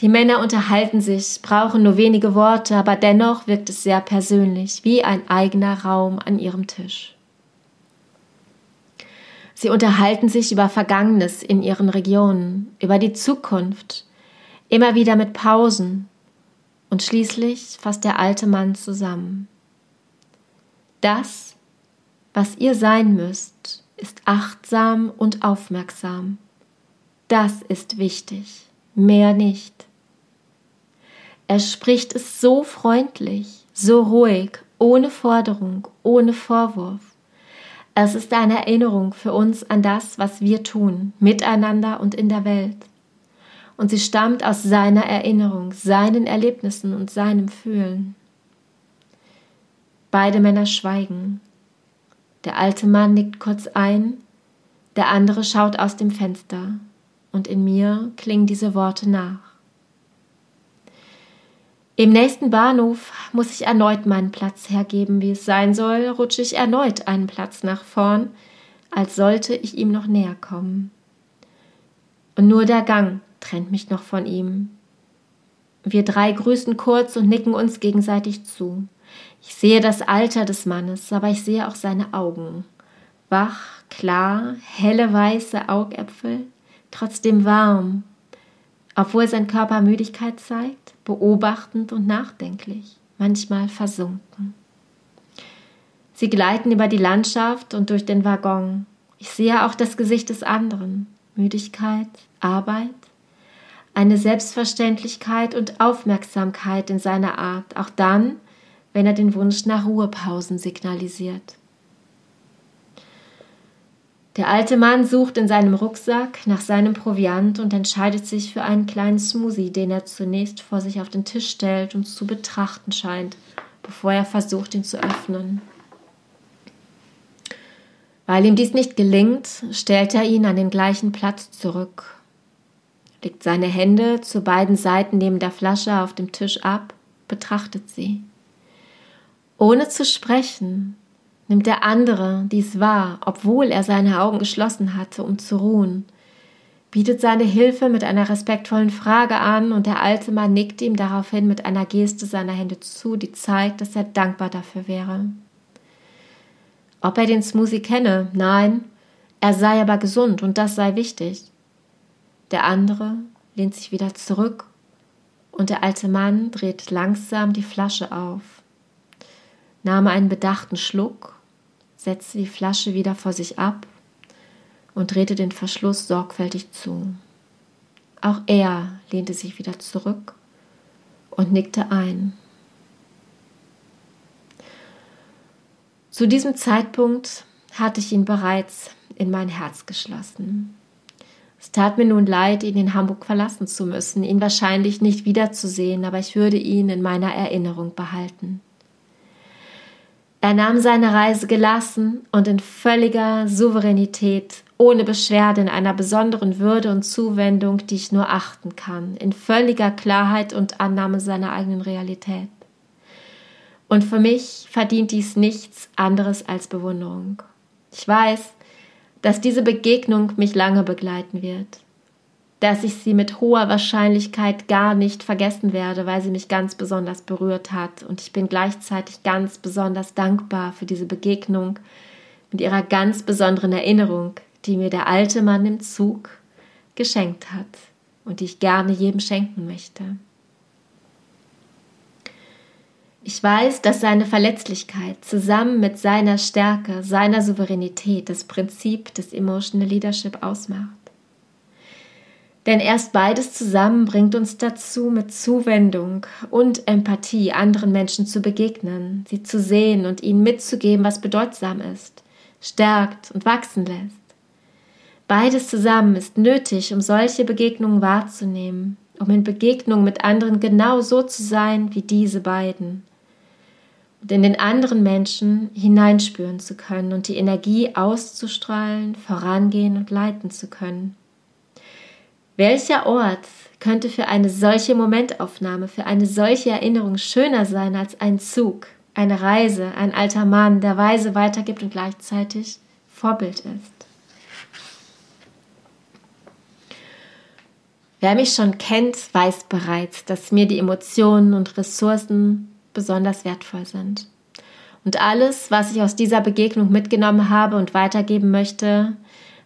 Die 0.01 0.09
Männer 0.09 0.39
unterhalten 0.39 1.01
sich, 1.01 1.39
brauchen 1.43 1.83
nur 1.83 1.97
wenige 1.97 2.33
Worte, 2.33 2.75
aber 2.75 2.95
dennoch 2.95 3.45
wirkt 3.45 3.69
es 3.69 3.83
sehr 3.83 4.01
persönlich, 4.01 4.83
wie 4.83 5.03
ein 5.03 5.29
eigener 5.29 5.85
Raum 5.85 6.17
an 6.17 6.39
ihrem 6.39 6.65
Tisch. 6.65 7.14
Sie 9.65 9.71
unterhalten 9.71 10.29
sich 10.29 10.51
über 10.51 10.69
Vergangenes 10.69 11.41
in 11.41 11.63
ihren 11.63 11.89
Regionen, 11.89 12.75
über 12.79 12.99
die 12.99 13.13
Zukunft, 13.13 14.05
immer 14.69 14.93
wieder 14.93 15.15
mit 15.15 15.33
Pausen. 15.33 16.07
Und 16.91 17.01
schließlich 17.01 17.79
fasst 17.81 18.03
der 18.03 18.19
alte 18.19 18.45
Mann 18.45 18.75
zusammen. 18.75 19.47
Das, 21.01 21.55
was 22.31 22.57
ihr 22.57 22.75
sein 22.75 23.15
müsst, 23.15 23.83
ist 23.97 24.21
achtsam 24.25 25.11
und 25.17 25.43
aufmerksam. 25.43 26.37
Das 27.27 27.63
ist 27.67 27.97
wichtig, 27.97 28.67
mehr 28.93 29.33
nicht. 29.33 29.87
Er 31.47 31.59
spricht 31.59 32.13
es 32.13 32.39
so 32.39 32.61
freundlich, 32.61 33.65
so 33.73 34.03
ruhig, 34.03 34.59
ohne 34.77 35.09
Forderung, 35.09 35.87
ohne 36.03 36.33
Vorwurf. 36.33 37.14
Es 37.97 38.13
ist 38.13 38.33
eine 38.33 38.57
Erinnerung 38.57 39.13
für 39.13 39.31
uns 39.31 39.69
an 39.69 39.81
das, 39.81 40.19
was 40.19 40.41
wir 40.41 40.63
tun, 40.63 41.13
miteinander 41.19 42.01
und 42.01 42.13
in 42.13 42.27
der 42.27 42.43
Welt. 42.43 42.75
Und 43.77 43.89
sie 43.89 43.99
stammt 43.99 44.43
aus 44.43 44.63
seiner 44.63 45.05
Erinnerung, 45.05 45.71
seinen 45.71 46.27
Erlebnissen 46.27 46.93
und 46.93 47.09
seinem 47.09 47.47
Fühlen. 47.47 48.15
Beide 50.11 50.41
Männer 50.41 50.65
schweigen. 50.65 51.39
Der 52.43 52.57
alte 52.57 52.85
Mann 52.85 53.13
nickt 53.13 53.39
kurz 53.39 53.67
ein, 53.67 54.15
der 54.97 55.07
andere 55.07 55.45
schaut 55.45 55.79
aus 55.79 55.95
dem 55.95 56.11
Fenster, 56.11 56.73
und 57.31 57.47
in 57.47 57.63
mir 57.63 58.11
klingen 58.17 58.45
diese 58.45 58.75
Worte 58.75 59.09
nach. 59.09 59.44
Im 61.97 62.09
nächsten 62.09 62.49
Bahnhof 62.49 63.13
muss 63.31 63.51
ich 63.51 63.65
erneut 63.65 64.05
meinen 64.05 64.31
Platz 64.31 64.69
hergeben. 64.69 65.21
Wie 65.21 65.31
es 65.31 65.45
sein 65.45 65.73
soll, 65.73 66.07
rutsche 66.09 66.41
ich 66.41 66.57
erneut 66.57 67.07
einen 67.07 67.27
Platz 67.27 67.63
nach 67.63 67.85
vorn, 67.85 68.31
als 68.91 69.15
sollte 69.15 69.55
ich 69.55 69.77
ihm 69.77 69.91
noch 69.91 70.05
näher 70.05 70.35
kommen. 70.35 70.91
Und 72.35 72.49
nur 72.49 72.65
der 72.65 72.81
Gang 72.81 73.21
trennt 73.39 73.71
mich 73.71 73.89
noch 73.89 74.03
von 74.03 74.25
ihm. 74.25 74.71
Wir 75.83 76.03
drei 76.03 76.33
grüßen 76.33 76.75
kurz 76.75 77.15
und 77.15 77.29
nicken 77.29 77.53
uns 77.53 77.79
gegenseitig 77.79 78.43
zu. 78.43 78.87
Ich 79.41 79.55
sehe 79.55 79.79
das 79.79 80.01
Alter 80.01 80.43
des 80.43 80.65
Mannes, 80.65 81.13
aber 81.13 81.29
ich 81.29 81.43
sehe 81.43 81.65
auch 81.65 81.75
seine 81.75 82.13
Augen. 82.13 82.65
Wach, 83.29 83.61
klar, 83.89 84.55
helle 84.75 85.13
weiße 85.13 85.69
Augäpfel, 85.69 86.41
trotzdem 86.91 87.45
warm, 87.45 88.03
obwohl 88.95 89.27
sein 89.27 89.47
Körper 89.47 89.81
Müdigkeit 89.81 90.39
zeigt, 90.39 90.84
beobachtend 91.05 91.93
und 91.93 92.05
nachdenklich, 92.05 92.97
manchmal 93.17 93.69
versunken. 93.69 94.53
Sie 96.13 96.29
gleiten 96.29 96.71
über 96.71 96.87
die 96.87 96.97
Landschaft 96.97 97.73
und 97.73 97.89
durch 97.89 98.05
den 98.05 98.25
Waggon. 98.25 98.85
Ich 99.17 99.29
sehe 99.29 99.65
auch 99.65 99.75
das 99.75 99.97
Gesicht 99.97 100.29
des 100.29 100.43
anderen. 100.43 101.07
Müdigkeit, 101.35 102.07
Arbeit, 102.39 102.89
eine 103.93 104.17
Selbstverständlichkeit 104.17 105.55
und 105.55 105.79
Aufmerksamkeit 105.79 106.89
in 106.89 106.99
seiner 106.99 107.37
Art, 107.37 107.75
auch 107.75 107.89
dann, 107.89 108.37
wenn 108.93 109.05
er 109.05 109.13
den 109.13 109.33
Wunsch 109.33 109.65
nach 109.65 109.85
Ruhepausen 109.85 110.57
signalisiert. 110.57 111.55
Der 114.37 114.49
alte 114.49 114.75
Mann 114.75 115.05
sucht 115.05 115.37
in 115.37 115.47
seinem 115.47 115.73
Rucksack 115.73 116.45
nach 116.45 116.59
seinem 116.59 116.93
Proviant 116.93 117.59
und 117.59 117.73
entscheidet 117.73 118.25
sich 118.25 118.51
für 118.51 118.63
einen 118.63 118.85
kleinen 118.85 119.17
Smoothie, 119.17 119.71
den 119.71 119.91
er 119.91 120.05
zunächst 120.05 120.59
vor 120.61 120.81
sich 120.81 120.99
auf 120.99 121.07
den 121.07 121.23
Tisch 121.23 121.49
stellt 121.49 121.95
und 121.95 122.03
zu 122.03 122.27
betrachten 122.27 122.91
scheint, 122.91 123.37
bevor 123.81 124.11
er 124.11 124.25
versucht, 124.25 124.75
ihn 124.75 124.83
zu 124.83 125.01
öffnen. 125.01 125.61
Weil 128.25 128.45
ihm 128.45 128.57
dies 128.57 128.73
nicht 128.73 128.97
gelingt, 128.97 129.47
stellt 129.71 130.13
er 130.13 130.23
ihn 130.23 130.45
an 130.45 130.57
den 130.57 130.69
gleichen 130.69 131.13
Platz 131.13 131.51
zurück, 131.51 132.17
legt 133.23 133.41
seine 133.41 133.67
Hände 133.67 134.19
zu 134.19 134.41
beiden 134.41 134.75
Seiten 134.75 135.17
neben 135.17 135.39
der 135.39 135.51
Flasche 135.51 136.01
auf 136.01 136.11
dem 136.13 136.33
Tisch 136.33 136.61
ab, 136.61 136.93
betrachtet 137.29 137.89
sie. 137.89 138.21
Ohne 139.57 139.87
zu 139.87 140.03
sprechen, 140.03 140.97
nimmt 141.47 141.67
der 141.67 141.83
andere 141.83 142.45
dies 142.51 142.79
wahr, 142.79 143.19
obwohl 143.25 143.67
er 143.67 143.83
seine 143.83 144.21
Augen 144.21 144.39
geschlossen 144.39 144.95
hatte, 144.95 145.23
um 145.23 145.37
zu 145.37 145.57
ruhen, 145.57 146.05
bietet 146.91 147.19
seine 147.19 147.43
Hilfe 147.43 147.89
mit 147.89 148.03
einer 148.03 148.29
respektvollen 148.29 148.89
Frage 148.89 149.35
an 149.35 149.71
und 149.71 149.85
der 149.85 150.01
alte 150.01 150.31
Mann 150.31 150.53
nickt 150.53 150.81
ihm 150.81 150.95
daraufhin 150.95 151.45
mit 151.45 151.65
einer 151.65 151.85
Geste 151.85 152.25
seiner 152.25 152.53
Hände 152.53 152.79
zu, 152.79 153.17
die 153.17 153.33
zeigt, 153.33 153.81
dass 153.81 153.95
er 153.95 154.05
dankbar 154.05 154.49
dafür 154.49 154.87
wäre. 154.87 155.25
Ob 157.01 157.17
er 157.17 157.25
den 157.25 157.43
Smoothie 157.43 157.81
kenne? 157.81 158.29
Nein, 158.33 158.85
er 159.41 159.53
sei 159.53 159.81
aber 159.81 159.97
gesund 159.97 160.41
und 160.41 160.57
das 160.57 160.75
sei 160.75 160.95
wichtig. 160.95 161.43
Der 162.51 162.63
andere 162.63 163.15
lehnt 163.55 163.75
sich 163.75 163.91
wieder 163.91 164.13
zurück 164.13 164.65
und 165.51 165.69
der 165.69 165.83
alte 165.83 166.07
Mann 166.07 166.51
dreht 166.51 166.91
langsam 166.91 167.53
die 167.53 167.63
Flasche 167.63 168.11
auf, 168.11 168.63
nahm 169.83 170.07
einen 170.07 170.29
bedachten 170.29 170.77
Schluck 170.77 171.34
setzte 172.05 172.37
die 172.37 172.45
Flasche 172.45 172.93
wieder 172.93 173.15
vor 173.15 173.33
sich 173.33 173.57
ab 173.57 173.87
und 174.93 175.13
drehte 175.13 175.33
den 175.33 175.51
Verschluss 175.51 176.07
sorgfältig 176.07 176.71
zu. 176.71 177.15
Auch 178.21 178.41
er 178.45 178.99
lehnte 179.11 179.33
sich 179.33 179.57
wieder 179.57 179.79
zurück 179.79 180.35
und 181.31 181.51
nickte 181.51 181.91
ein. 181.91 182.33
Zu 186.11 186.27
diesem 186.27 186.55
Zeitpunkt 186.55 187.43
hatte 187.73 187.99
ich 187.99 188.13
ihn 188.13 188.23
bereits 188.23 188.91
in 189.15 189.31
mein 189.31 189.49
Herz 189.49 189.87
geschlossen. 189.87 190.75
Es 191.59 191.71
tat 191.71 191.97
mir 191.97 192.05
nun 192.05 192.27
leid, 192.27 192.61
ihn 192.61 192.77
in 192.77 192.93
Hamburg 192.93 193.25
verlassen 193.25 193.65
zu 193.65 193.87
müssen, 193.87 194.23
ihn 194.23 194.39
wahrscheinlich 194.39 195.01
nicht 195.01 195.25
wiederzusehen, 195.25 196.05
aber 196.05 196.19
ich 196.19 196.35
würde 196.35 196.57
ihn 196.57 196.89
in 196.89 197.01
meiner 197.01 197.33
Erinnerung 197.33 197.95
behalten. 197.95 198.61
Er 200.45 200.53
nahm 200.53 200.79
seine 200.79 201.11
Reise 201.11 201.47
gelassen 201.47 202.21
und 202.31 202.47
in 202.47 202.59
völliger 202.59 203.47
Souveränität, 203.47 204.61
ohne 204.77 205.03
Beschwerde, 205.03 205.61
in 205.61 205.69
einer 205.69 205.95
besonderen 205.95 206.59
Würde 206.59 206.91
und 206.91 207.01
Zuwendung, 207.01 207.77
die 207.87 207.95
ich 207.95 208.11
nur 208.11 208.29
achten 208.29 208.75
kann, 208.75 209.17
in 209.17 209.33
völliger 209.33 209.89
Klarheit 209.89 210.53
und 210.53 210.79
Annahme 210.79 211.19
seiner 211.19 211.51
eigenen 211.51 211.81
Realität. 211.81 212.47
Und 213.87 214.03
für 214.03 214.19
mich 214.19 214.67
verdient 214.69 215.09
dies 215.09 215.35
nichts 215.35 215.89
anderes 215.95 216.47
als 216.47 216.67
Bewunderung. 216.67 217.41
Ich 217.91 218.07
weiß, 218.07 218.53
dass 219.23 219.41
diese 219.41 219.63
Begegnung 219.63 220.33
mich 220.37 220.53
lange 220.53 220.83
begleiten 220.83 221.41
wird 221.41 221.79
dass 222.59 222.83
ich 222.83 222.95
sie 222.95 223.13
mit 223.13 223.41
hoher 223.41 223.67
Wahrscheinlichkeit 223.67 224.67
gar 224.67 224.95
nicht 224.95 225.23
vergessen 225.23 225.73
werde, 225.73 226.05
weil 226.05 226.21
sie 226.21 226.31
mich 226.31 226.47
ganz 226.47 226.75
besonders 226.75 227.21
berührt 227.21 227.71
hat. 227.71 228.03
Und 228.03 228.21
ich 228.21 228.31
bin 228.31 228.47
gleichzeitig 228.47 229.23
ganz 229.23 229.57
besonders 229.57 230.13
dankbar 230.13 230.73
für 230.73 230.85
diese 230.85 231.05
Begegnung 231.05 231.79
mit 232.51 232.61
ihrer 232.61 232.81
ganz 232.81 233.23
besonderen 233.23 233.73
Erinnerung, 233.73 234.35
die 234.65 234.77
mir 234.77 234.89
der 234.89 235.07
alte 235.07 235.41
Mann 235.41 235.65
im 235.65 235.79
Zug 235.81 236.29
geschenkt 236.95 237.51
hat 237.51 237.65
und 238.23 238.39
die 238.39 238.45
ich 238.45 238.59
gerne 238.59 238.93
jedem 238.93 239.19
schenken 239.19 239.67
möchte. 239.67 240.03
Ich 243.27 243.41
weiß, 243.41 243.81
dass 243.81 244.01
seine 244.01 244.25
Verletzlichkeit 244.25 245.25
zusammen 245.25 245.79
mit 245.79 245.97
seiner 245.97 246.37
Stärke, 246.37 247.03
seiner 247.03 247.41
Souveränität 247.41 248.29
das 248.29 248.43
Prinzip 248.43 249.13
des 249.15 249.33
Emotional 249.33 249.87
Leadership 249.87 250.43
ausmacht. 250.43 251.04
Denn 252.65 252.79
erst 252.79 253.13
beides 253.13 253.53
zusammen 253.53 254.05
bringt 254.05 254.33
uns 254.33 254.57
dazu, 254.57 255.11
mit 255.11 255.31
Zuwendung 255.31 256.25
und 256.49 256.87
Empathie 256.87 257.51
anderen 257.51 257.91
Menschen 257.91 258.25
zu 258.25 258.41
begegnen, 258.41 259.25
sie 259.29 259.43
zu 259.43 259.59
sehen 259.59 260.05
und 260.05 260.23
ihnen 260.23 260.41
mitzugeben, 260.41 261.05
was 261.05 261.21
bedeutsam 261.21 261.79
ist, 261.79 262.23
stärkt 262.61 263.31
und 263.31 263.45
wachsen 263.45 263.85
lässt. 263.85 264.15
Beides 265.27 265.67
zusammen 265.69 266.15
ist 266.15 266.37
nötig, 266.37 266.93
um 266.93 267.01
solche 267.01 267.45
Begegnungen 267.45 268.01
wahrzunehmen, 268.01 268.97
um 269.19 269.29
in 269.29 269.43
Begegnung 269.43 270.03
mit 270.03 270.23
anderen 270.23 270.59
genau 270.59 271.01
so 271.01 271.21
zu 271.21 271.43
sein 271.43 271.93
wie 271.93 272.01
diese 272.01 272.41
beiden 272.41 273.03
und 274.25 274.31
in 274.31 274.41
den 274.41 274.59
anderen 274.59 275.03
Menschen 275.03 275.69
hineinspüren 275.75 276.59
zu 276.59 276.75
können 276.75 277.13
und 277.13 277.27
die 277.27 277.37
Energie 277.37 277.95
auszustrahlen, 277.95 279.13
vorangehen 279.13 279.97
und 279.97 280.09
leiten 280.09 280.49
zu 280.49 280.65
können. 280.67 281.15
Welcher 282.57 283.05
Ort 283.05 283.47
könnte 283.79 284.09
für 284.09 284.27
eine 284.27 284.49
solche 284.49 284.95
Momentaufnahme, 284.95 285.87
für 285.89 286.05
eine 286.05 286.25
solche 286.25 286.69
Erinnerung 286.69 287.17
schöner 287.17 287.65
sein 287.65 287.95
als 287.95 288.19
ein 288.21 288.39
Zug, 288.39 288.87
eine 289.13 289.41
Reise, 289.41 289.91
ein 289.97 290.13
alter 290.13 290.45
Mann, 290.45 290.79
der 290.79 290.95
weise 290.95 291.35
weitergibt 291.35 291.83
und 291.83 291.91
gleichzeitig 291.91 292.79
Vorbild 293.13 293.59
ist? 293.59 293.95
Wer 298.21 298.35
mich 298.35 298.53
schon 298.53 298.77
kennt, 298.77 299.17
weiß 299.33 299.65
bereits, 299.65 300.23
dass 300.23 300.53
mir 300.53 300.65
die 300.65 300.79
Emotionen 300.79 301.53
und 301.53 301.77
Ressourcen 301.77 302.73
besonders 302.93 303.43
wertvoll 303.43 303.85
sind. 303.85 304.27
Und 305.03 305.21
alles, 305.21 305.69
was 305.69 305.93
ich 305.93 306.01
aus 306.01 306.15
dieser 306.15 306.41
Begegnung 306.41 306.91
mitgenommen 306.91 307.49
habe 307.49 307.75
und 307.75 307.93
weitergeben 307.93 308.49
möchte, 308.49 309.15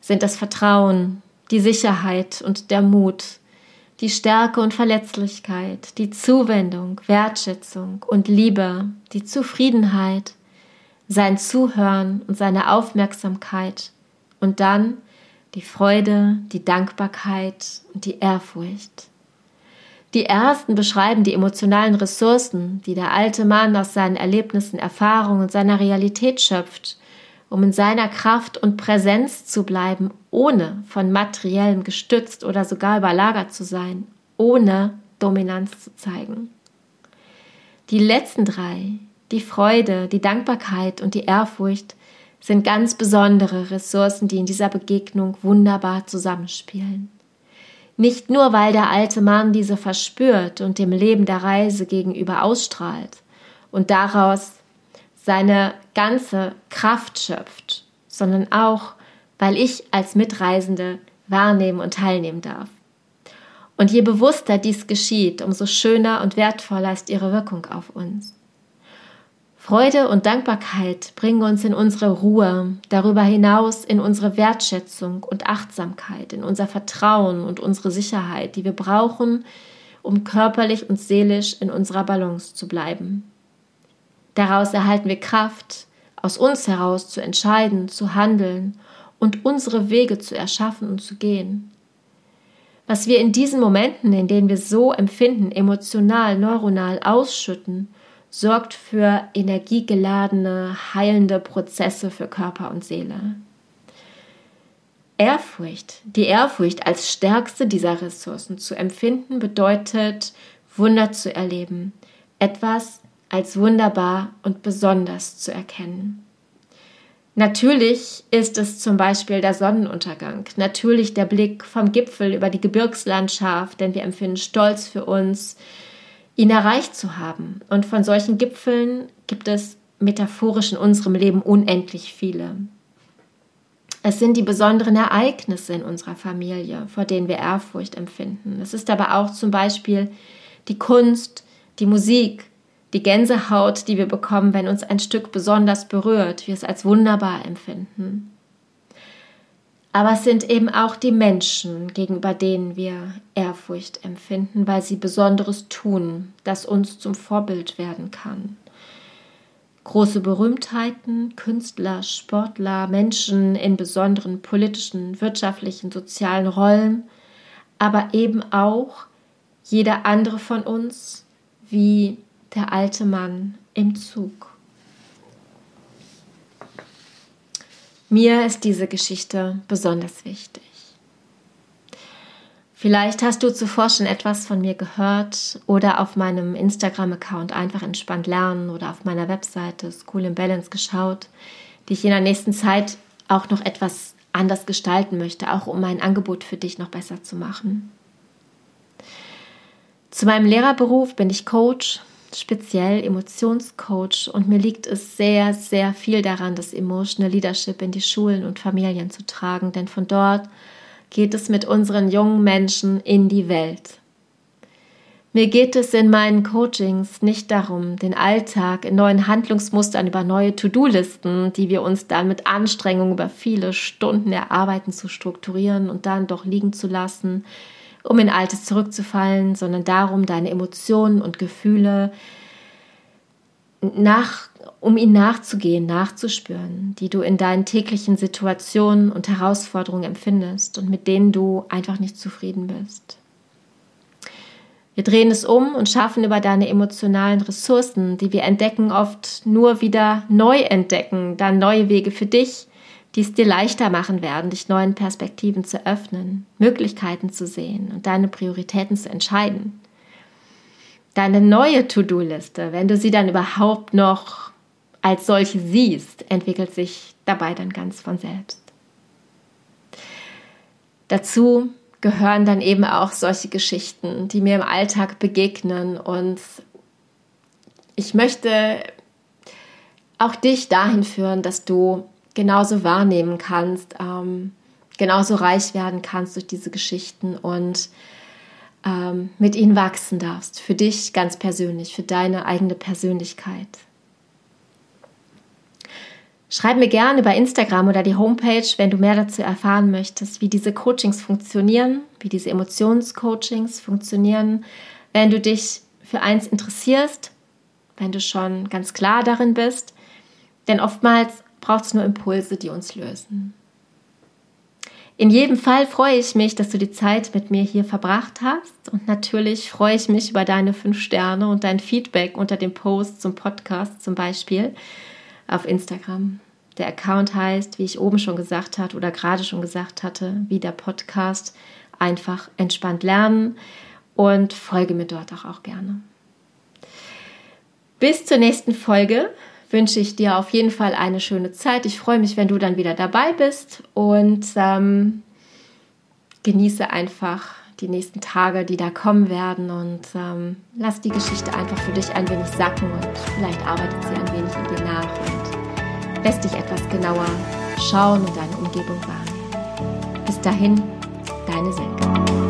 sind 0.01 0.23
das 0.23 0.35
Vertrauen, 0.35 1.21
die 1.51 1.59
Sicherheit 1.59 2.41
und 2.41 2.71
der 2.71 2.81
Mut, 2.81 3.23
die 4.01 4.09
Stärke 4.09 4.61
und 4.61 4.73
Verletzlichkeit, 4.73 5.97
die 5.97 6.09
Zuwendung, 6.09 7.01
Wertschätzung 7.07 8.05
und 8.07 8.27
Liebe, 8.27 8.85
die 9.13 9.23
Zufriedenheit, 9.23 10.33
sein 11.07 11.37
Zuhören 11.37 12.21
und 12.27 12.37
seine 12.37 12.71
Aufmerksamkeit 12.71 13.91
und 14.39 14.59
dann 14.59 14.97
die 15.55 15.61
Freude, 15.61 16.37
die 16.51 16.63
Dankbarkeit 16.63 17.81
und 17.93 18.05
die 18.05 18.19
Ehrfurcht. 18.19 19.07
Die 20.13 20.25
ersten 20.25 20.75
beschreiben 20.75 21.23
die 21.23 21.33
emotionalen 21.33 21.95
Ressourcen, 21.95 22.81
die 22.85 22.95
der 22.95 23.11
alte 23.11 23.45
Mann 23.45 23.75
aus 23.75 23.93
seinen 23.93 24.15
Erlebnissen, 24.15 24.79
Erfahrungen 24.79 25.41
und 25.41 25.51
seiner 25.51 25.79
Realität 25.79 26.41
schöpft 26.41 26.97
um 27.49 27.63
in 27.63 27.73
seiner 27.73 28.07
Kraft 28.07 28.57
und 28.57 28.77
Präsenz 28.77 29.45
zu 29.45 29.63
bleiben, 29.63 30.11
ohne 30.31 30.83
von 30.87 31.11
materiellem 31.11 31.83
gestützt 31.83 32.43
oder 32.43 32.63
sogar 32.65 32.97
überlagert 32.97 33.53
zu 33.53 33.63
sein, 33.63 34.07
ohne 34.37 34.99
Dominanz 35.17 35.83
zu 35.83 35.95
zeigen. 35.95 36.49
Die 37.89 37.99
letzten 37.99 38.45
drei, 38.45 38.93
die 39.31 39.41
Freude, 39.41 40.07
die 40.07 40.21
Dankbarkeit 40.21 41.01
und 41.01 41.15
die 41.15 41.25
Ehrfurcht, 41.25 41.95
sind 42.39 42.63
ganz 42.63 42.95
besondere 42.95 43.71
Ressourcen, 43.71 44.27
die 44.27 44.37
in 44.37 44.45
dieser 44.45 44.69
Begegnung 44.69 45.35
wunderbar 45.41 46.07
zusammenspielen. 46.07 47.11
Nicht 47.97 48.29
nur, 48.29 48.53
weil 48.53 48.71
der 48.71 48.89
alte 48.89 49.19
Mann 49.19 49.51
diese 49.51 49.75
verspürt 49.75 50.61
und 50.61 50.79
dem 50.79 50.91
Leben 50.91 51.25
der 51.25 51.43
Reise 51.43 51.85
gegenüber 51.85 52.43
ausstrahlt 52.43 53.17
und 53.71 53.89
daraus 53.89 54.53
seine 55.23 55.73
ganze 55.93 56.53
Kraft 56.69 57.19
schöpft, 57.19 57.85
sondern 58.07 58.51
auch, 58.51 58.93
weil 59.37 59.57
ich 59.57 59.83
als 59.91 60.15
Mitreisende 60.15 60.99
wahrnehmen 61.27 61.79
und 61.79 61.93
teilnehmen 61.93 62.41
darf. 62.41 62.69
Und 63.77 63.91
je 63.91 64.01
bewusster 64.01 64.57
dies 64.57 64.87
geschieht, 64.87 65.41
umso 65.41 65.65
schöner 65.65 66.21
und 66.21 66.35
wertvoller 66.35 66.91
ist 66.91 67.09
ihre 67.09 67.31
Wirkung 67.31 67.65
auf 67.67 67.89
uns. 67.91 68.35
Freude 69.55 70.09
und 70.09 70.25
Dankbarkeit 70.25 71.13
bringen 71.15 71.43
uns 71.43 71.63
in 71.63 71.73
unsere 71.73 72.09
Ruhe, 72.11 72.77
darüber 72.89 73.21
hinaus 73.21 73.85
in 73.85 73.99
unsere 73.99 74.35
Wertschätzung 74.35 75.23
und 75.23 75.45
Achtsamkeit, 75.45 76.33
in 76.33 76.43
unser 76.43 76.65
Vertrauen 76.65 77.41
und 77.41 77.59
unsere 77.59 77.91
Sicherheit, 77.91 78.55
die 78.55 78.65
wir 78.65 78.71
brauchen, 78.71 79.45
um 80.01 80.23
körperlich 80.23 80.89
und 80.89 80.99
seelisch 80.99 81.57
in 81.61 81.69
unserer 81.69 82.03
Balance 82.03 82.55
zu 82.55 82.67
bleiben. 82.67 83.28
Daraus 84.39 84.73
erhalten 84.73 85.09
wir 85.09 85.19
Kraft, 85.19 85.85
aus 86.15 86.37
uns 86.37 86.65
heraus 86.69 87.09
zu 87.09 87.21
entscheiden, 87.21 87.89
zu 87.89 88.15
handeln 88.15 88.79
und 89.19 89.43
unsere 89.43 89.89
Wege 89.89 90.17
zu 90.17 90.33
erschaffen 90.33 90.87
und 90.87 91.01
zu 91.01 91.15
gehen. 91.15 91.71
Was 92.87 93.05
wir 93.05 93.19
in 93.19 93.33
diesen 93.33 93.59
Momenten, 93.59 94.13
in 94.13 94.29
denen 94.29 94.47
wir 94.47 94.55
so 94.55 94.93
empfinden, 94.93 95.51
emotional, 95.51 96.39
neuronal 96.39 97.01
ausschütten, 97.03 97.89
sorgt 98.29 98.73
für 98.73 99.23
energiegeladene, 99.33 100.77
heilende 100.93 101.41
Prozesse 101.41 102.09
für 102.09 102.27
Körper 102.27 102.71
und 102.71 102.85
Seele. 102.85 103.35
Ehrfurcht, 105.17 105.95
die 106.05 106.27
Ehrfurcht 106.27 106.87
als 106.87 107.11
stärkste 107.11 107.67
dieser 107.67 108.01
Ressourcen 108.01 108.57
zu 108.57 108.73
empfinden, 108.75 109.39
bedeutet, 109.39 110.31
Wunder 110.77 111.11
zu 111.11 111.35
erleben, 111.35 111.91
etwas 112.39 113.01
als 113.29 113.57
wunderbar 113.57 114.33
und 114.43 114.61
besonders 114.63 115.37
zu 115.37 115.53
erkennen. 115.53 116.25
Natürlich 117.35 118.25
ist 118.31 118.57
es 118.57 118.79
zum 118.79 118.97
Beispiel 118.97 119.39
der 119.39 119.53
Sonnenuntergang, 119.53 120.45
natürlich 120.57 121.13
der 121.13 121.25
Blick 121.25 121.63
vom 121.63 121.91
Gipfel 121.91 122.33
über 122.33 122.49
die 122.49 122.59
Gebirgslandschaft, 122.59 123.79
denn 123.79 123.93
wir 123.93 124.03
empfinden 124.03 124.35
Stolz 124.35 124.87
für 124.87 125.05
uns, 125.05 125.55
ihn 126.35 126.49
erreicht 126.49 126.95
zu 126.95 127.17
haben. 127.17 127.61
Und 127.69 127.85
von 127.85 128.03
solchen 128.03 128.37
Gipfeln 128.37 129.07
gibt 129.27 129.47
es 129.47 129.77
metaphorisch 129.99 130.71
in 130.71 130.77
unserem 130.77 131.15
Leben 131.15 131.41
unendlich 131.41 132.13
viele. 132.13 132.55
Es 134.01 134.19
sind 134.19 134.37
die 134.37 134.43
besonderen 134.43 134.95
Ereignisse 134.95 135.73
in 135.73 135.83
unserer 135.83 136.15
Familie, 136.15 136.87
vor 136.87 137.05
denen 137.05 137.27
wir 137.27 137.37
Ehrfurcht 137.37 137.95
empfinden. 137.95 138.59
Es 138.61 138.73
ist 138.73 138.89
aber 138.89 139.15
auch 139.15 139.31
zum 139.31 139.51
Beispiel 139.51 140.09
die 140.67 140.79
Kunst, 140.79 141.43
die 141.79 141.85
Musik, 141.85 142.48
die 142.93 143.03
Gänsehaut, 143.03 143.87
die 143.87 143.97
wir 143.97 144.07
bekommen, 144.07 144.53
wenn 144.53 144.67
uns 144.67 144.83
ein 144.83 144.99
Stück 144.99 145.31
besonders 145.31 145.87
berührt, 145.87 146.47
wir 146.47 146.53
es 146.53 146.63
als 146.63 146.85
wunderbar 146.85 147.45
empfinden. 147.45 148.31
Aber 149.91 150.13
es 150.13 150.23
sind 150.23 150.49
eben 150.49 150.69
auch 150.69 150.95
die 150.95 151.11
Menschen, 151.11 151.93
gegenüber 151.93 152.33
denen 152.33 152.75
wir 152.75 153.13
Ehrfurcht 153.33 154.05
empfinden, 154.05 154.67
weil 154.67 154.81
sie 154.81 154.97
Besonderes 154.97 155.67
tun, 155.67 156.33
das 156.43 156.65
uns 156.65 156.99
zum 156.99 157.15
Vorbild 157.15 157.77
werden 157.79 158.11
kann. 158.11 158.57
Große 159.83 160.19
Berühmtheiten, 160.19 161.35
Künstler, 161.35 162.03
Sportler, 162.03 162.87
Menschen 162.87 163.55
in 163.55 163.77
besonderen 163.77 164.41
politischen, 164.41 165.19
wirtschaftlichen, 165.21 165.91
sozialen 165.91 166.45
Rollen, 166.45 167.03
aber 167.79 168.09
eben 168.13 168.43
auch 168.51 169.07
jeder 169.63 170.05
andere 170.05 170.37
von 170.37 170.61
uns, 170.61 171.25
wie 171.69 172.19
der 172.55 172.73
alte 172.73 173.05
Mann 173.05 173.57
im 173.73 173.95
Zug. 173.95 174.51
Mir 178.09 178.45
ist 178.45 178.63
diese 178.63 178.87
Geschichte 178.87 179.59
besonders 179.67 180.25
wichtig. 180.25 180.63
Vielleicht 182.73 183.21
hast 183.21 183.43
du 183.43 183.53
zuvor 183.53 183.89
schon 183.89 184.05
etwas 184.05 184.47
von 184.47 184.61
mir 184.61 184.73
gehört 184.73 185.59
oder 185.67 185.99
auf 185.99 186.15
meinem 186.15 186.55
Instagram-Account 186.55 187.51
einfach 187.51 187.83
entspannt 187.83 188.25
lernen 188.25 188.69
oder 188.69 188.89
auf 188.89 189.03
meiner 189.03 189.27
Webseite 189.27 189.91
School 189.91 190.23
in 190.23 190.33
Balance 190.33 190.69
geschaut, 190.69 191.27
die 191.87 191.93
ich 191.93 192.05
in 192.05 192.11
der 192.11 192.21
nächsten 192.21 192.53
Zeit 192.53 192.97
auch 193.27 193.49
noch 193.49 193.61
etwas 193.65 194.15
anders 194.31 194.65
gestalten 194.65 195.17
möchte, 195.17 195.51
auch 195.51 195.67
um 195.67 195.81
mein 195.81 196.01
Angebot 196.01 196.43
für 196.43 196.57
dich 196.57 196.77
noch 196.77 196.87
besser 196.87 197.21
zu 197.21 197.35
machen. 197.35 197.91
Zu 200.09 200.25
meinem 200.25 200.45
Lehrerberuf 200.45 201.15
bin 201.15 201.29
ich 201.29 201.45
Coach 201.45 201.99
speziell 202.35 203.03
Emotionscoach. 203.03 204.29
Und 204.33 204.47
mir 204.47 204.59
liegt 204.59 204.87
es 204.87 205.17
sehr, 205.17 205.53
sehr 205.53 205.93
viel 205.93 206.21
daran, 206.21 206.55
das 206.55 206.73
Emotional 206.73 207.31
Leadership 207.31 207.81
in 207.81 207.91
die 207.91 208.01
Schulen 208.01 208.45
und 208.45 208.59
Familien 208.59 209.09
zu 209.09 209.25
tragen, 209.25 209.71
denn 209.71 209.87
von 209.87 210.07
dort 210.07 210.49
geht 211.09 211.33
es 211.33 211.49
mit 211.49 211.65
unseren 211.65 212.09
jungen 212.09 212.43
Menschen 212.43 212.99
in 213.01 213.29
die 213.29 213.47
Welt. 213.47 213.99
Mir 215.31 215.45
geht 215.45 215.75
es 215.75 215.93
in 215.93 216.09
meinen 216.09 216.41
Coachings 216.41 217.21
nicht 217.21 217.51
darum, 217.51 217.97
den 217.97 218.15
Alltag 218.15 218.83
in 218.83 218.95
neuen 218.95 219.27
Handlungsmustern 219.27 220.07
über 220.07 220.23
neue 220.23 220.55
To-Do-Listen, 220.55 221.53
die 221.53 221.69
wir 221.69 221.83
uns 221.83 222.07
dann 222.07 222.27
mit 222.27 222.47
Anstrengung 222.47 223.11
über 223.11 223.29
viele 223.29 223.71
Stunden 223.71 224.31
erarbeiten, 224.31 224.91
zu 224.91 225.07
strukturieren 225.07 225.91
und 225.91 226.07
dann 226.07 226.25
doch 226.25 226.45
liegen 226.45 226.73
zu 226.73 226.87
lassen, 226.87 227.45
um 228.03 228.19
in 228.19 228.29
Altes 228.29 228.65
zurückzufallen, 228.65 229.55
sondern 229.55 229.83
darum, 229.83 230.25
deine 230.25 230.49
Emotionen 230.49 231.21
und 231.21 231.39
Gefühle 231.39 232.11
nach, 233.81 234.49
um 234.79 234.97
ihnen 234.97 235.13
nachzugehen, 235.13 235.85
nachzuspüren, 235.85 236.95
die 236.99 237.09
du 237.09 237.21
in 237.21 237.37
deinen 237.37 237.65
täglichen 237.65 238.17
Situationen 238.17 239.11
und 239.11 239.27
Herausforderungen 239.29 240.03
empfindest 240.03 240.77
und 240.77 240.89
mit 240.89 241.07
denen 241.07 241.31
du 241.31 241.65
einfach 241.69 241.99
nicht 241.99 242.17
zufrieden 242.17 242.67
bist. 242.67 243.17
Wir 244.95 245.03
drehen 245.05 245.31
es 245.31 245.45
um 245.45 245.75
und 245.75 245.87
schaffen 245.87 246.25
über 246.25 246.41
deine 246.41 246.67
emotionalen 246.67 247.39
Ressourcen, 247.39 248.17
die 248.17 248.33
wir 248.33 248.43
entdecken, 248.43 248.91
oft 248.91 249.45
nur 249.45 249.79
wieder 249.79 250.23
neu 250.27 250.59
entdecken, 250.59 251.37
dann 251.37 251.57
neue 251.57 251.87
Wege 251.87 252.11
für 252.11 252.25
dich, 252.25 252.67
die 253.15 253.21
es 253.21 253.33
dir 253.33 253.45
leichter 253.45 253.89
machen 253.89 254.21
werden, 254.21 254.51
dich 254.51 254.69
neuen 254.69 254.95
Perspektiven 254.95 255.63
zu 255.63 255.85
öffnen, 255.85 256.45
Möglichkeiten 256.57 257.31
zu 257.31 257.47
sehen 257.47 257.91
und 257.91 258.05
deine 258.05 258.27
Prioritäten 258.27 258.95
zu 258.97 259.09
entscheiden. 259.09 259.79
Deine 261.15 261.41
neue 261.41 261.87
To-Do-Liste, 261.87 262.71
wenn 262.71 262.87
du 262.87 262.95
sie 262.97 263.11
dann 263.11 263.29
überhaupt 263.29 263.93
noch 263.93 264.51
als 265.01 265.25
solche 265.25 265.59
siehst, 265.59 266.29
entwickelt 266.29 266.73
sich 266.73 267.15
dabei 267.25 267.53
dann 267.53 267.71
ganz 267.71 268.01
von 268.01 268.17
selbst. 268.17 268.61
Dazu 271.07 271.69
gehören 272.01 272.45
dann 272.45 272.61
eben 272.61 272.83
auch 272.83 273.11
solche 273.11 273.47
Geschichten, 273.49 274.27
die 274.27 274.41
mir 274.41 274.55
im 274.55 274.61
Alltag 274.61 275.19
begegnen 275.19 275.97
und 275.97 276.39
ich 277.95 278.13
möchte 278.13 278.83
auch 280.17 280.35
dich 280.35 280.69
dahin 280.69 281.03
führen, 281.03 281.41
dass 281.41 281.65
du 281.65 282.07
genauso 282.33 282.83
wahrnehmen 282.83 283.37
kannst, 283.37 283.95
ähm, 283.99 284.53
genauso 284.97 285.35
reich 285.35 285.73
werden 285.73 286.01
kannst 286.01 286.35
durch 286.35 286.47
diese 286.47 286.69
Geschichten 286.69 287.37
und 287.37 287.89
ähm, 288.85 289.29
mit 289.39 289.55
ihnen 289.55 289.75
wachsen 289.75 290.19
darfst. 290.19 290.59
Für 290.59 290.75
dich 290.75 291.13
ganz 291.13 291.37
persönlich, 291.37 291.95
für 291.95 292.03
deine 292.03 292.45
eigene 292.45 292.75
Persönlichkeit. 292.75 293.67
Schreib 296.51 296.77
mir 296.77 296.87
gerne 296.87 297.19
über 297.19 297.35
Instagram 297.35 297.89
oder 297.89 298.01
die 298.01 298.15
Homepage, 298.15 298.65
wenn 298.77 298.89
du 298.89 298.97
mehr 298.97 299.15
dazu 299.15 299.43
erfahren 299.43 299.91
möchtest, 299.91 300.41
wie 300.41 300.49
diese 300.49 300.73
Coachings 300.73 301.21
funktionieren, 301.21 302.01
wie 302.19 302.29
diese 302.29 302.49
Emotionscoachings 302.49 303.79
funktionieren. 303.79 304.65
Wenn 305.13 305.29
du 305.29 305.39
dich 305.39 305.81
für 306.03 306.21
eins 306.21 306.47
interessierst, 306.47 307.31
wenn 307.97 308.11
du 308.11 308.19
schon 308.19 308.67
ganz 308.69 308.93
klar 308.93 309.23
darin 309.23 309.53
bist. 309.53 309.93
Denn 310.67 310.79
oftmals 310.79 311.43
braucht 311.61 311.85
es 311.85 311.93
nur 311.93 312.03
Impulse, 312.03 312.57
die 312.57 312.69
uns 312.69 312.95
lösen. 312.95 313.53
In 315.17 315.29
jedem 315.29 315.57
Fall 315.57 315.85
freue 315.85 316.15
ich 316.15 316.33
mich, 316.33 316.55
dass 316.55 316.69
du 316.69 316.77
die 316.77 316.91
Zeit 316.91 317.31
mit 317.33 317.51
mir 317.51 317.61
hier 317.61 317.83
verbracht 317.83 318.39
hast 318.41 318.87
und 318.89 319.05
natürlich 319.05 319.69
freue 319.69 319.95
ich 319.95 320.07
mich 320.07 320.29
über 320.29 320.45
deine 320.45 320.73
fünf 320.73 320.97
Sterne 321.01 321.49
und 321.49 321.65
dein 321.65 321.81
Feedback 321.81 322.37
unter 322.37 322.55
dem 322.55 322.73
Post 322.73 323.21
zum 323.21 323.35
Podcast 323.35 324.01
zum 324.01 324.15
Beispiel 324.15 324.73
auf 325.47 325.67
Instagram. 325.67 326.39
Der 326.77 326.87
Account 326.87 327.35
heißt, 327.35 327.79
wie 327.79 327.83
ich 327.83 327.99
oben 327.99 328.17
schon 328.17 328.37
gesagt 328.37 328.77
hatte 328.77 328.95
oder 328.95 329.11
gerade 329.11 329.43
schon 329.43 329.59
gesagt 329.59 330.03
hatte, 330.03 330.37
wie 330.47 330.61
der 330.61 330.71
Podcast 330.71 331.53
einfach 331.99 332.49
entspannt 332.55 333.03
lernen 333.03 333.57
und 334.15 334.53
folge 334.53 334.93
mir 334.93 335.05
dort 335.05 335.33
auch, 335.33 335.43
auch 335.43 335.63
gerne. 335.63 335.99
Bis 337.99 338.25
zur 338.25 338.37
nächsten 338.37 338.73
Folge 338.73 339.29
wünsche 339.69 339.99
ich 339.99 340.15
dir 340.15 340.37
auf 340.37 340.49
jeden 340.49 340.71
Fall 340.71 340.93
eine 340.93 341.19
schöne 341.19 341.51
Zeit. 341.51 341.85
Ich 341.85 341.99
freue 341.99 342.19
mich, 342.19 342.37
wenn 342.37 342.47
du 342.47 342.57
dann 342.57 342.77
wieder 342.77 342.93
dabei 342.93 343.33
bist 343.33 343.83
und 343.93 344.45
ähm, 344.55 345.23
genieße 346.43 346.89
einfach 346.89 347.55
die 347.79 347.87
nächsten 347.87 348.19
Tage, 348.19 348.65
die 348.65 348.77
da 348.77 348.89
kommen 348.89 349.29
werden 349.29 349.69
und 349.69 350.01
ähm, 350.15 350.57
lass 350.77 351.01
die 351.01 351.09
Geschichte 351.09 351.53
einfach 351.53 351.77
für 351.77 351.93
dich 351.93 352.13
ein 352.13 352.27
wenig 352.29 352.47
sacken 352.47 352.91
und 352.91 353.07
vielleicht 353.35 353.65
arbeitet 353.65 354.03
sie 354.03 354.15
ein 354.15 354.27
wenig 354.33 354.53
in 354.55 354.75
dir 354.75 354.83
nach 354.83 355.19
und 355.19 356.23
lässt 356.23 356.43
dich 356.43 356.53
etwas 356.53 356.87
genauer 356.89 357.25
schauen 357.79 358.21
und 358.25 358.35
deine 358.35 358.57
Umgebung 358.57 358.99
wahrnehmen. 359.07 360.25
Bis 360.25 360.39
dahin, 360.41 360.81
deine 361.47 361.71
Silke. 361.71 362.48